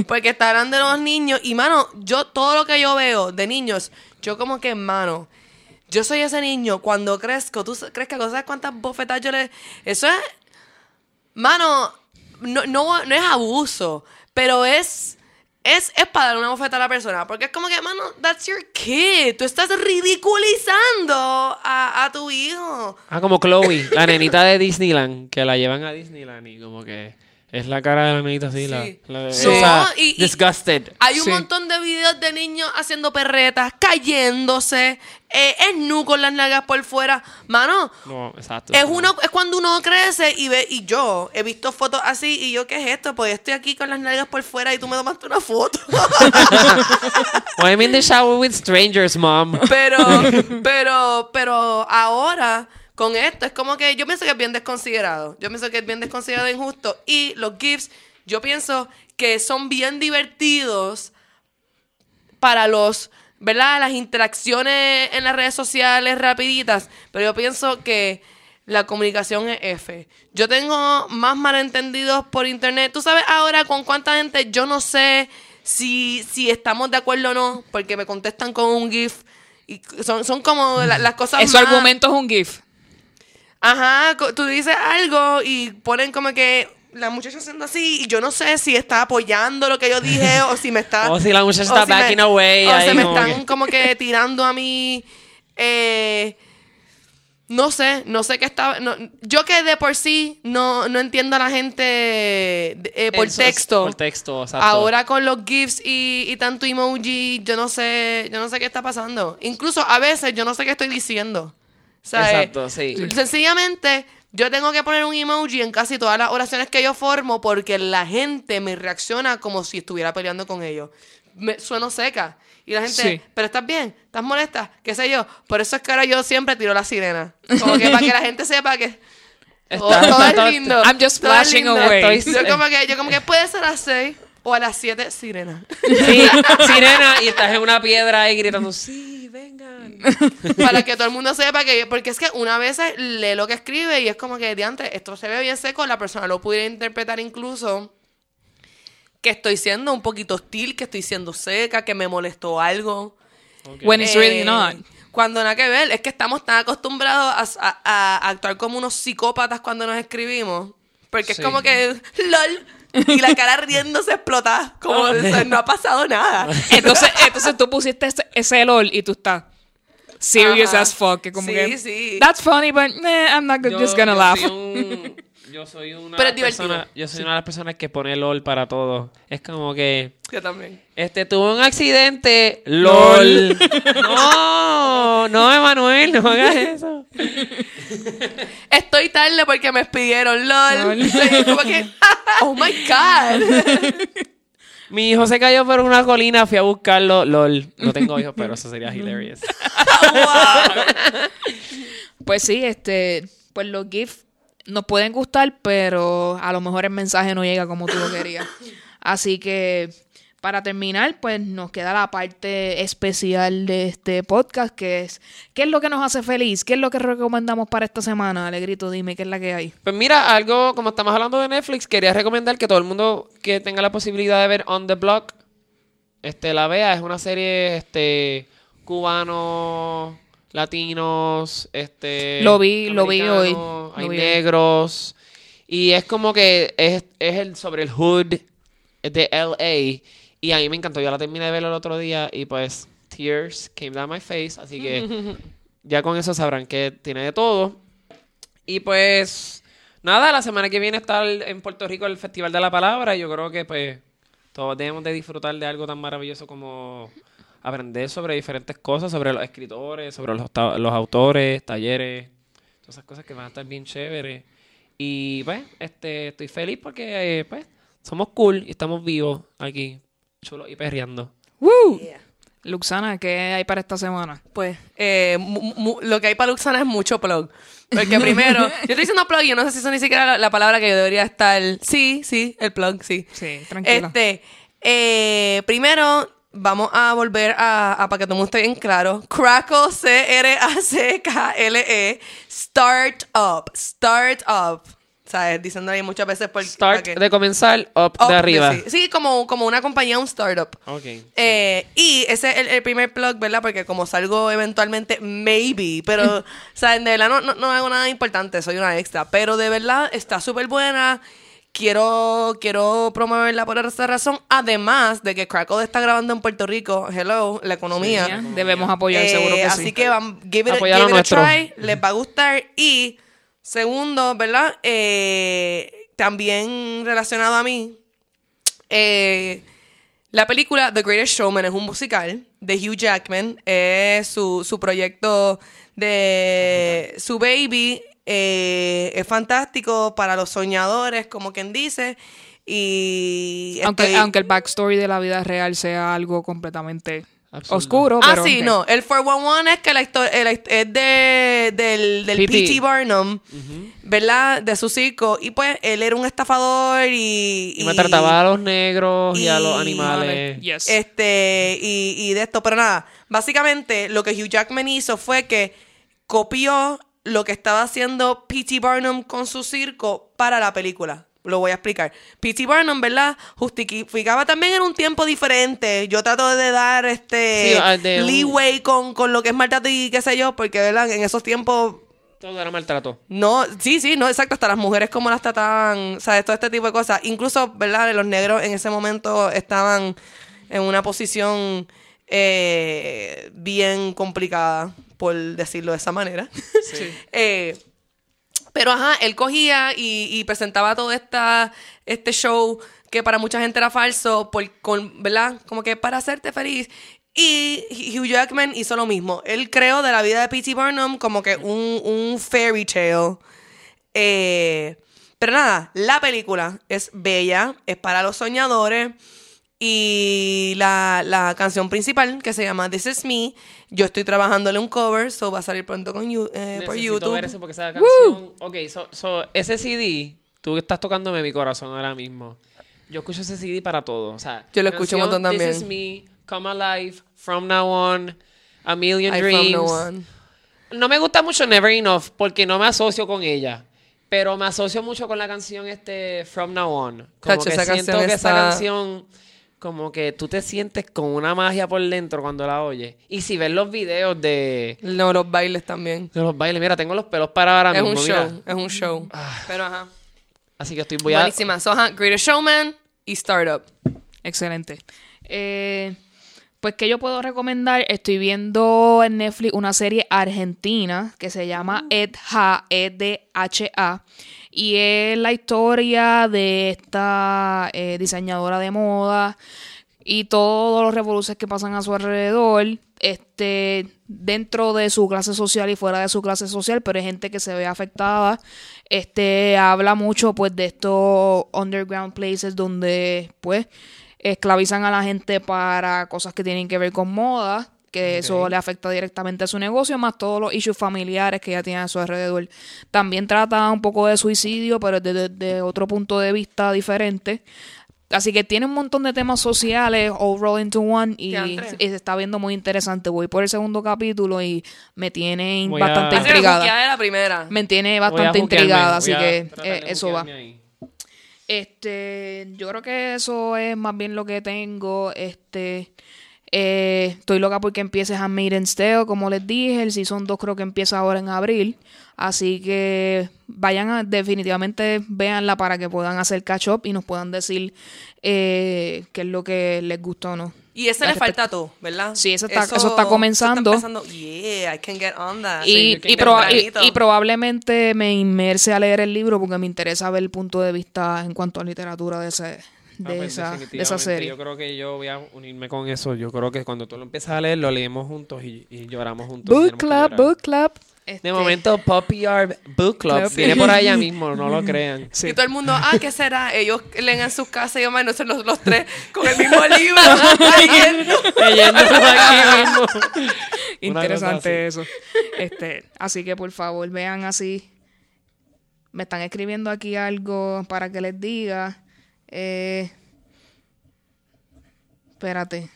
[0.07, 3.91] Porque hablando de los niños, y mano, yo todo lo que yo veo de niños,
[4.21, 5.29] yo como que, mano,
[5.89, 9.51] yo soy ese niño, cuando crezco, tú crees que ¿sabes cuántas bofetadas yo le...
[9.85, 10.15] Eso es,
[11.35, 11.93] mano,
[12.41, 15.17] no, no, no es abuso, pero es...
[15.65, 17.27] Es, es para dar una bofetada a la persona.
[17.27, 19.37] Porque es como que, mano, that's your kid.
[19.37, 22.97] Tú estás ridiculizando a, a tu hijo.
[23.11, 27.17] Ah, como Chloe, la nenita de Disneyland, que la llevan a Disneyland y como que
[27.51, 29.01] es la cara de la nenita así, la, Sí.
[29.09, 29.49] la- Sí.
[29.51, 30.93] esa No, y- y- disgusted.
[31.01, 31.31] Hay un Sí.
[31.31, 34.99] montón de videos de niños haciendo perretas, cayéndose,
[35.31, 37.23] eh, es nu con las nalgas por fuera.
[37.47, 38.73] Mano, No, exacto.
[38.75, 42.53] es uno, es cuando uno crece y ve, y yo he visto fotos así, y
[42.53, 43.15] yo, ¿qué es esto?
[43.15, 45.79] Pues estoy aquí con las nalgas por fuera y tú me tomaste una foto.
[47.59, 49.59] I'm in the shower with strangers, mom.
[49.69, 49.97] pero,
[50.63, 52.69] pero, pero ahora,
[52.99, 55.37] con esto, es como que yo pienso que es bien desconsiderado.
[55.39, 57.01] Yo pienso que es bien desconsiderado e injusto.
[57.07, 57.93] Y los GIFs,
[58.27, 61.13] yo pienso que son bien divertidos
[62.41, 63.79] para los, ¿verdad?
[63.79, 66.89] Las interacciones en las redes sociales rapiditas.
[67.13, 68.21] Pero yo pienso que
[68.67, 70.09] la comunicación es F.
[70.33, 72.91] Yo tengo más malentendidos por internet.
[72.93, 75.29] Tú sabes ahora con cuánta gente yo no sé
[75.63, 79.23] si, si estamos de acuerdo o no, porque me contestan con un GIF.
[79.69, 81.63] Y son, son como la- las cosas más...
[81.63, 82.61] argumento es un GIF.
[83.61, 88.31] Ajá, tú dices algo y ponen como que la muchacha haciendo así y yo no
[88.31, 91.11] sé si está apoyando lo que yo dije o si me está...
[91.13, 93.41] O si la muchacha está si me- backing away O ahí se me como están
[93.41, 95.05] que- como que tirando a mí...
[95.57, 96.37] eh,
[97.49, 98.79] no sé, no sé qué está...
[98.79, 101.83] no- yo que de por sí no, no entiendo a la gente
[102.95, 103.85] eh, por Eso texto.
[103.85, 104.67] Por texto, exacto.
[104.67, 108.67] Ahora con los GIFs y, y tanto emoji, yo no sé, yo no sé qué
[108.67, 109.39] está pasando.
[109.41, 111.55] Incluso a veces yo no sé qué estoy diciendo.
[112.03, 112.29] ¿Sabes?
[112.29, 112.97] Exacto, sí.
[113.15, 117.41] Sencillamente, yo tengo que poner un emoji en casi todas las oraciones que yo formo
[117.41, 120.91] porque la gente me reacciona como si estuviera peleando con ellos.
[121.35, 122.39] Me sueno seca.
[122.67, 123.21] Y la gente, Sí.
[123.35, 125.27] pero estás bien, estás molesta, qué sé yo.
[125.47, 127.35] Por eso es que ahora yo siempre tiro la sirena.
[127.61, 128.99] Como que para que la gente sepa que
[129.79, 130.83] todo, Está- todo está- es lindo.
[130.85, 132.21] I'm just es flashing away.
[132.27, 135.11] Yo como que, yo como que puede ser a las 6 o a las 7,
[135.11, 135.65] sirena.
[135.87, 136.29] Sí,
[136.67, 139.18] sirena, y estás en una piedra ahí gritando, sí.
[140.57, 143.55] para que todo el mundo sepa que porque es que una vez lee lo que
[143.55, 146.67] escribe y es como que diante esto se ve bien seco la persona lo pudiera
[146.67, 147.93] interpretar incluso
[149.21, 153.17] que estoy siendo un poquito hostil que estoy siendo seca que me molestó algo
[153.83, 154.77] When it's Eh, really not.
[155.11, 158.95] cuando nada que ver es que estamos tan acostumbrados a, a- a actuar como unos
[158.95, 160.73] psicópatas cuando nos escribimos
[161.11, 161.41] porque Sí.
[161.43, 161.95] es como que
[162.31, 162.67] lol
[163.07, 167.69] y la cara riéndose explota como o sea, no ha pasado nada Entonces, entonces tú
[167.69, 169.45] pusiste ese, ese LOL y tú estás
[170.19, 170.83] serious Ajá.
[170.83, 171.21] as fuck.
[171.21, 172.17] que como Sí, que, sí.
[172.21, 174.39] That's funny, but I'm not Yo- just gonna yo laugh.
[174.39, 175.17] soy un-
[175.53, 176.69] yo soy una Pero es divertido.
[176.69, 179.11] personas- yo soy una de las personas que pone LOL para todo.
[179.31, 183.57] Es como que yo también este tuvo un accidente, LOL.
[184.03, 187.07] No, no, Emanuel, no hagas eso.
[188.71, 190.99] Estoy tarde porque me pidieron LOL.
[190.99, 191.45] LOL.
[191.45, 191.87] Como que,
[192.43, 193.93] oh my God.
[194.91, 197.67] Mi hijo se cayó por una colina, fui a buscarlo, LOL.
[197.79, 199.41] No tengo hijos, pero eso sería hilarious.
[202.25, 204.27] Pues sí, este, pues los GIFs
[204.67, 208.47] nos pueden gustar, pero a lo mejor el mensaje no llega como tú lo querías.
[209.01, 209.89] Así que
[210.41, 215.21] para terminar, pues nos queda la parte especial de este podcast, que es
[215.53, 216.65] ¿qué es lo que nos hace feliz?
[216.65, 218.47] ¿Qué es lo que recomendamos para esta semana?
[218.47, 219.73] Alegrito, dime qué es la que hay.
[219.83, 223.59] Pues mira, algo, como estamos hablando de Netflix, quería recomendar que todo el mundo que
[223.61, 225.33] tenga la posibilidad de ver On the Block,
[226.23, 226.95] este, la vea.
[226.95, 228.47] Es una serie, este,
[228.85, 230.15] cubanos,
[230.53, 232.43] latinos, este...
[232.43, 233.49] Lo vi- lo vi hoy.
[233.49, 234.17] Hay Lo vi hoy.
[234.17, 235.15] negros.
[235.67, 238.37] Y es como que es, es el, sobre el hood
[239.03, 240.01] de LA.
[240.41, 241.01] Y a mí me encantó.
[241.01, 244.61] Yo la terminé de ver el otro día y pues tears came down my face.
[244.61, 245.37] Así que
[245.83, 247.77] ya con eso sabrán que tiene de todo.
[248.67, 249.65] Y pues,
[250.03, 253.17] nada, la semana que viene está el- en Puerto Rico el Festival de la Palabra.
[253.17, 253.99] Y yo creo que, pues,
[254.53, 257.11] todos debemos de disfrutar de algo tan maravilloso como
[257.63, 260.49] aprender sobre diferentes cosas, sobre los escritores, sobre los,
[260.79, 262.29] los autores, talleres,
[262.83, 264.45] todas esas cosas que van a estar bien chéveres.
[264.99, 267.67] Y, pues, este, estoy feliz porque, eh, pues,
[268.03, 270.01] somos cool y estamos vivos aquí,
[270.49, 271.33] chulos y perreando.
[271.61, 271.99] ¡Woo!
[272.01, 272.21] Yeah.
[272.65, 274.43] Luxana, ¿qué hay para esta semana?
[274.53, 277.49] Pues eh, mu- mu- lo que hay para Luxana es mucho plug.
[277.91, 280.39] Porque primero, yo estoy diciendo plug y yo no sé si eso ni siquiera la,
[280.39, 281.63] la palabra que yo debería estar.
[281.81, 283.27] Sí, sí, el plug, sí.
[283.33, 284.09] Sí, tranquila.
[284.09, 284.43] Este,
[284.81, 289.23] eh, primero vamos a volver a, a para que todo el mundo esté bien claro.
[289.29, 292.21] Crackle, C-R-A-C-K-L-E, E,
[292.51, 294.83] Start Up, Start Up.
[295.31, 295.61] ¿Sabes?
[295.63, 298.73] Diciendo ahí muchas veces por Start que- de comenzar, up, Up de arriba.
[298.73, 298.83] sí.
[298.87, 300.71] Sí, como, como una compañía, un startup.
[300.87, 301.03] Ok.
[301.37, 303.61] Eh, y ese es el, el primer plug, ¿verdad?
[303.61, 306.45] Porque como salgo eventualmente, maybe, pero,
[306.75, 310.09] sea, de verdad no, no, no hago nada importante, soy una extra, pero de verdad
[310.13, 311.21] está súper buena.
[311.71, 317.09] Quiero, quiero promoverla por esa razón, además de que Crackle está grabando en Puerto Rico,
[317.15, 318.27] hello, la economía.
[318.27, 319.93] Ya, Debemos apoyar, Eh, seguro que así sí.
[319.93, 322.65] que vam- give it, a- give it a try, les va a gustar.
[322.75, 323.19] Y
[323.69, 324.77] segundo, ¿verdad?
[324.83, 327.97] Eh, también relacionado a mí,
[328.89, 329.63] eh,
[330.31, 333.61] la película The Greatest Showman es un musical de Hugh Jackman.
[333.65, 335.59] Es su, su proyecto
[335.97, 338.03] de su baby.
[338.31, 342.19] eh, es fantástico para los soñadores, como quien dice.
[342.67, 347.25] Y Aunque, estoy- aunque el backstory de la vida real sea algo completamente
[347.71, 348.21] Oscuro.
[348.23, 348.65] Ah, pero sí, ok.
[348.65, 348.85] no.
[348.87, 352.81] El 411 es que la historia es de, del, del P.T.
[352.81, 353.39] Barnum,
[354.03, 354.63] ¿verdad?
[354.63, 355.39] De su circo.
[355.41, 357.75] Y pues él era un estafador y.
[357.77, 360.61] Y me trataba a los negros y, a los y- animales.
[360.61, 360.89] Yes.
[360.89, 363.07] Este, y, y de esto, pero nada.
[363.29, 365.75] Básicamente, lo que Hugh Jackman hizo fue que
[366.27, 368.81] copió lo que estaba haciendo P.T.
[368.81, 371.28] Barnum con su circo para la película.
[371.45, 372.13] Lo voy a explicar.
[372.41, 372.67] P.T.
[372.67, 373.37] Barnum, ¿verdad?
[373.57, 376.07] Justificaba también en un tiempo diferente.
[376.09, 379.55] Yo trato de dar este Sí, ah, de un- leeway con, con lo que es
[379.55, 381.11] maltrato y qué sé yo, porque, ¿verdad?
[381.11, 381.97] En esos tiempos
[382.41, 383.19] Todo era maltrato.
[383.29, 386.45] no, sí, sí, no, exacto, hasta las mujeres como las trataban, ¿sabes?
[386.45, 387.21] Todo este tipo de cosas.
[387.23, 388.13] Incluso, ¿verdad?
[388.15, 390.17] Los negros en ese momento estaban
[390.69, 391.89] en una posición
[392.27, 396.49] eh, bien complicada, por decirlo de esa manera.
[397.33, 397.77] Eh,
[398.79, 401.73] pero ajá, él cogía y, presentaba todo esta,
[402.07, 402.79] este show
[403.11, 405.61] que para mucha gente era falso, por, con, ¿verdad?
[405.67, 406.89] Como que para hacerte feliz.
[407.35, 407.85] Y
[408.17, 409.43] Hugh Jackman hizo lo mismo.
[409.45, 410.77] Él creó de la vida de P.T.
[410.77, 413.39] Barnum como que un, un fairy tale.
[414.15, 414.97] Eh,
[415.41, 419.11] pero nada, la película es bella, es para los soñadores.
[419.81, 423.55] Y la, la canción principal, que se llama This Is Me,
[423.91, 427.33] yo estoy trabajándole un cover, so va a salir pronto con you- eh, por YouTube.
[427.35, 428.53] ver eso porque esa canción...
[428.59, 432.57] Ok, so, so, ese CD, tú estás tocándome mi corazón ahora mismo.
[433.09, 434.35] Yo escucho ese CD para todo.
[434.35, 435.71] O sea, Yo lo escucho un montón This también.
[435.71, 438.37] is me, Come Alive, From Now On,
[438.85, 439.61] A Million I Dreams.
[439.61, 440.25] found no one.
[440.91, 443.85] No me gusta mucho Never Enough porque no me asocio con ella.
[444.29, 447.29] Pero me asocio mucho con la canción este From Now On.
[447.41, 449.27] Como que esa siento canción que esa canción
[449.79, 453.15] como que tú te sientes con una magia por dentro cuando la oyes.
[453.29, 456.31] Y si ves los videos de, No, los bailes también.
[456.35, 458.49] de los bailes, mira, tengo los pelos para ahora Es mismo, un mira.
[458.49, 459.29] show, es un show.
[459.67, 460.09] Pero ajá.
[460.79, 461.81] Así que estoy voy a Buenísima.
[461.81, 462.95] So, ajá, Greatest Showman
[463.25, 463.83] y Startup.
[464.45, 464.99] Excelente.
[465.45, 466.15] Eh,
[466.81, 468.05] pues, ¿qué yo puedo recomendar?
[468.09, 474.23] Estoy viendo en Netflix una serie argentina que se llama Edha, E-D-H-A.
[474.79, 479.59] Y es la historia de esta eh, diseñadora de moda
[480.23, 482.87] y todos los revoluciones que pasan a su alrededor.
[483.19, 487.51] Este, dentro de su clase social y fuera de su clase social, pero hay gente
[487.51, 488.61] que se ve afectada.
[489.11, 493.89] Este, habla mucho pues de estos underground places donde pues
[494.39, 498.77] esclavizan a la gente para cosas que tienen que ver con moda, que eso le
[498.77, 502.19] afecta directamente a su negocio, más todos los issues familiares que ya tiene a su
[502.19, 502.69] alrededor.
[503.11, 507.63] También trata un poco de suicidio, pero desde, desde otro punto de vista diferente.
[508.31, 512.37] Así que tiene un montón de temas sociales, all roll into one, y, se está
[512.37, 513.31] viendo muy interesante.
[513.31, 516.85] Voy por el segundo capítulo y me tiene Voy a- bastante Así que intrigada.
[517.03, 517.67] de la primera.
[517.71, 520.43] Me tiene a bastante intrigada, así a que eh, eso va.
[520.43, 520.79] ahí.
[521.67, 525.33] Este, yo creo que eso es más bien lo que tengo.
[525.35, 526.13] Este,
[526.73, 530.03] eh, estoy loca porque empiece Handmaid's Tale, como les dije.
[530.03, 531.97] El Season 2 creo que empieza ahora en abril.
[532.37, 537.51] Así que vayan a, definitivamente véanla para que puedan hacer catch up y nos puedan
[537.51, 537.93] decir
[538.43, 540.73] eh, qué es lo que les gustó o no.
[540.95, 542.35] Y ese le falta todo, ¿verdad?
[542.35, 543.93] Sí, eso está- eso está comenzando.
[543.93, 544.35] Eso está empezando.
[544.37, 545.85] Yeah, I can get on that.
[545.87, 546.69] Y, proba-
[547.05, 550.91] y probablemente me inmerse a leer el libro porque me interesa ver el punto de
[550.93, 552.79] vista en cuanto a literatura de ese,
[553.25, 554.49] Ah, de, pues, esa, de esa serie.
[554.49, 556.35] Yo creo que yo voy a unirme con eso.
[556.35, 559.47] Yo creo que cuando tú lo empiezas a leer, lo leemos juntos y, y lloramos
[559.47, 559.75] juntos.
[559.75, 560.37] Book Club.
[560.37, 560.93] Book Club.
[561.27, 563.53] De Este, momento, Poppy Art Book Club Club.
[563.55, 565.29] viene por allá mismo, no lo crean.
[565.31, 565.49] sí.
[565.49, 566.73] Y todo el mundo, ah, ¿qué será?
[566.75, 569.77] Ellos leen en sus casas y yo, no sé, los, los tres con el mismo
[569.99, 570.21] libro
[570.79, 571.35] leyendo.
[571.61, 573.07] Leyendo aquí mismo.
[574.01, 575.01] Interesante así.
[575.01, 575.11] eso.
[575.59, 577.91] Este, así que por favor vean así.
[579.13, 581.99] Me están escribiendo aquí algo para que les diga.
[582.49, 583.11] Eh,
[585.31, 585.91] espérate.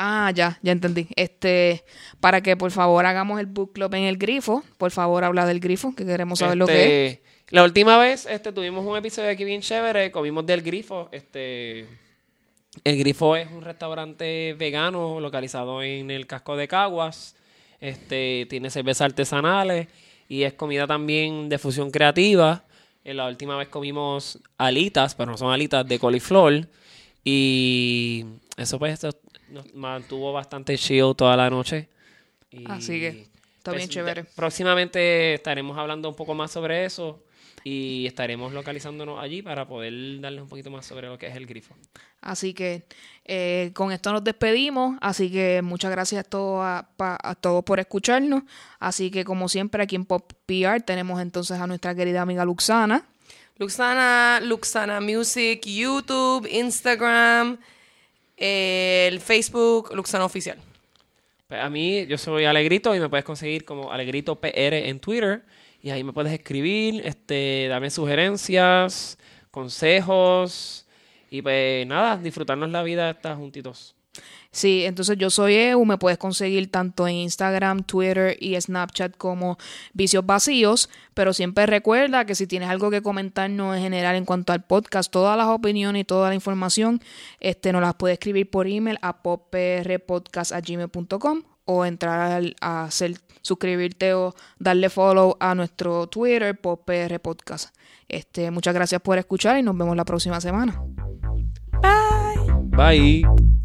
[0.00, 1.08] Ah, ya, ya entendí.
[1.16, 1.84] Este,
[2.20, 4.62] para que por favor hagamos el book club en el grifo.
[4.78, 7.12] Por favor, habla del grifo, que queremos saber lo que es.
[7.14, 11.08] Este, La última vez este, tuvimos un episodio aquí bien chévere, comimos del grifo.
[11.10, 11.80] Este,
[12.84, 17.34] el grifo es un restaurante vegano localizado en el casco de Caguas.
[17.80, 19.88] Este, tiene cervezas artesanales
[20.28, 22.64] y es comida también de fusión creativa.
[23.08, 26.68] En la última vez comimos alitas, pero no son alitas, de coliflor.
[27.24, 28.26] Y
[28.58, 29.18] eso pues eso
[29.48, 31.88] nos mantuvo bastante chill toda la noche.
[32.50, 34.24] Y, Así que está bien chévere.
[34.24, 37.24] próximamente estaremos hablando un poco más sobre eso
[37.64, 41.46] y estaremos localizándonos allí para poder darles un poquito más sobre lo que es el
[41.46, 41.74] grifo.
[42.20, 42.82] Así que
[43.28, 44.96] eh, con esto nos despedimos.
[45.00, 48.42] Así que muchas gracias a todos, a, pa- a todos por escucharnos.
[48.80, 53.04] Así que como siempre aquí en Pop PR tenemos entonces a nuestra querida amiga Luxana.
[53.58, 57.58] Luxana, Luxana Music, YouTube, Instagram,
[58.36, 60.58] eh, el Facebook, Luxana Oficial.
[61.48, 65.42] Pues a mí, yo soy Alegrito y me puedes conseguir como Alegrito PR en Twitter.
[65.82, 69.16] Y ahí me puedes escribir, este, dame sugerencias,
[69.50, 70.86] consejos.
[71.30, 73.94] Y pues nada, disfrutarnos la vida estar juntitos.
[74.50, 79.58] Sí, entonces yo soy Eu, me puedes conseguir tanto en Instagram, Twitter y Snapchat como
[79.92, 84.52] Vicios Vacíos, pero siempre recuerda que si tienes algo que comentarnos en general en cuanto
[84.52, 87.00] al podcast, todas las opiniones y toda la información,
[87.40, 94.34] este, nos las puedes escribir por email a popprpodcast.gmail.com o entrar a hacer, suscribirte o
[94.58, 97.76] darle follow a nuestro Twitter, popprpodcast.
[98.08, 100.82] Este, muchas gracias por escuchar y nos vemos la próxima semana.
[101.82, 102.36] Bye.
[102.72, 103.57] Bye.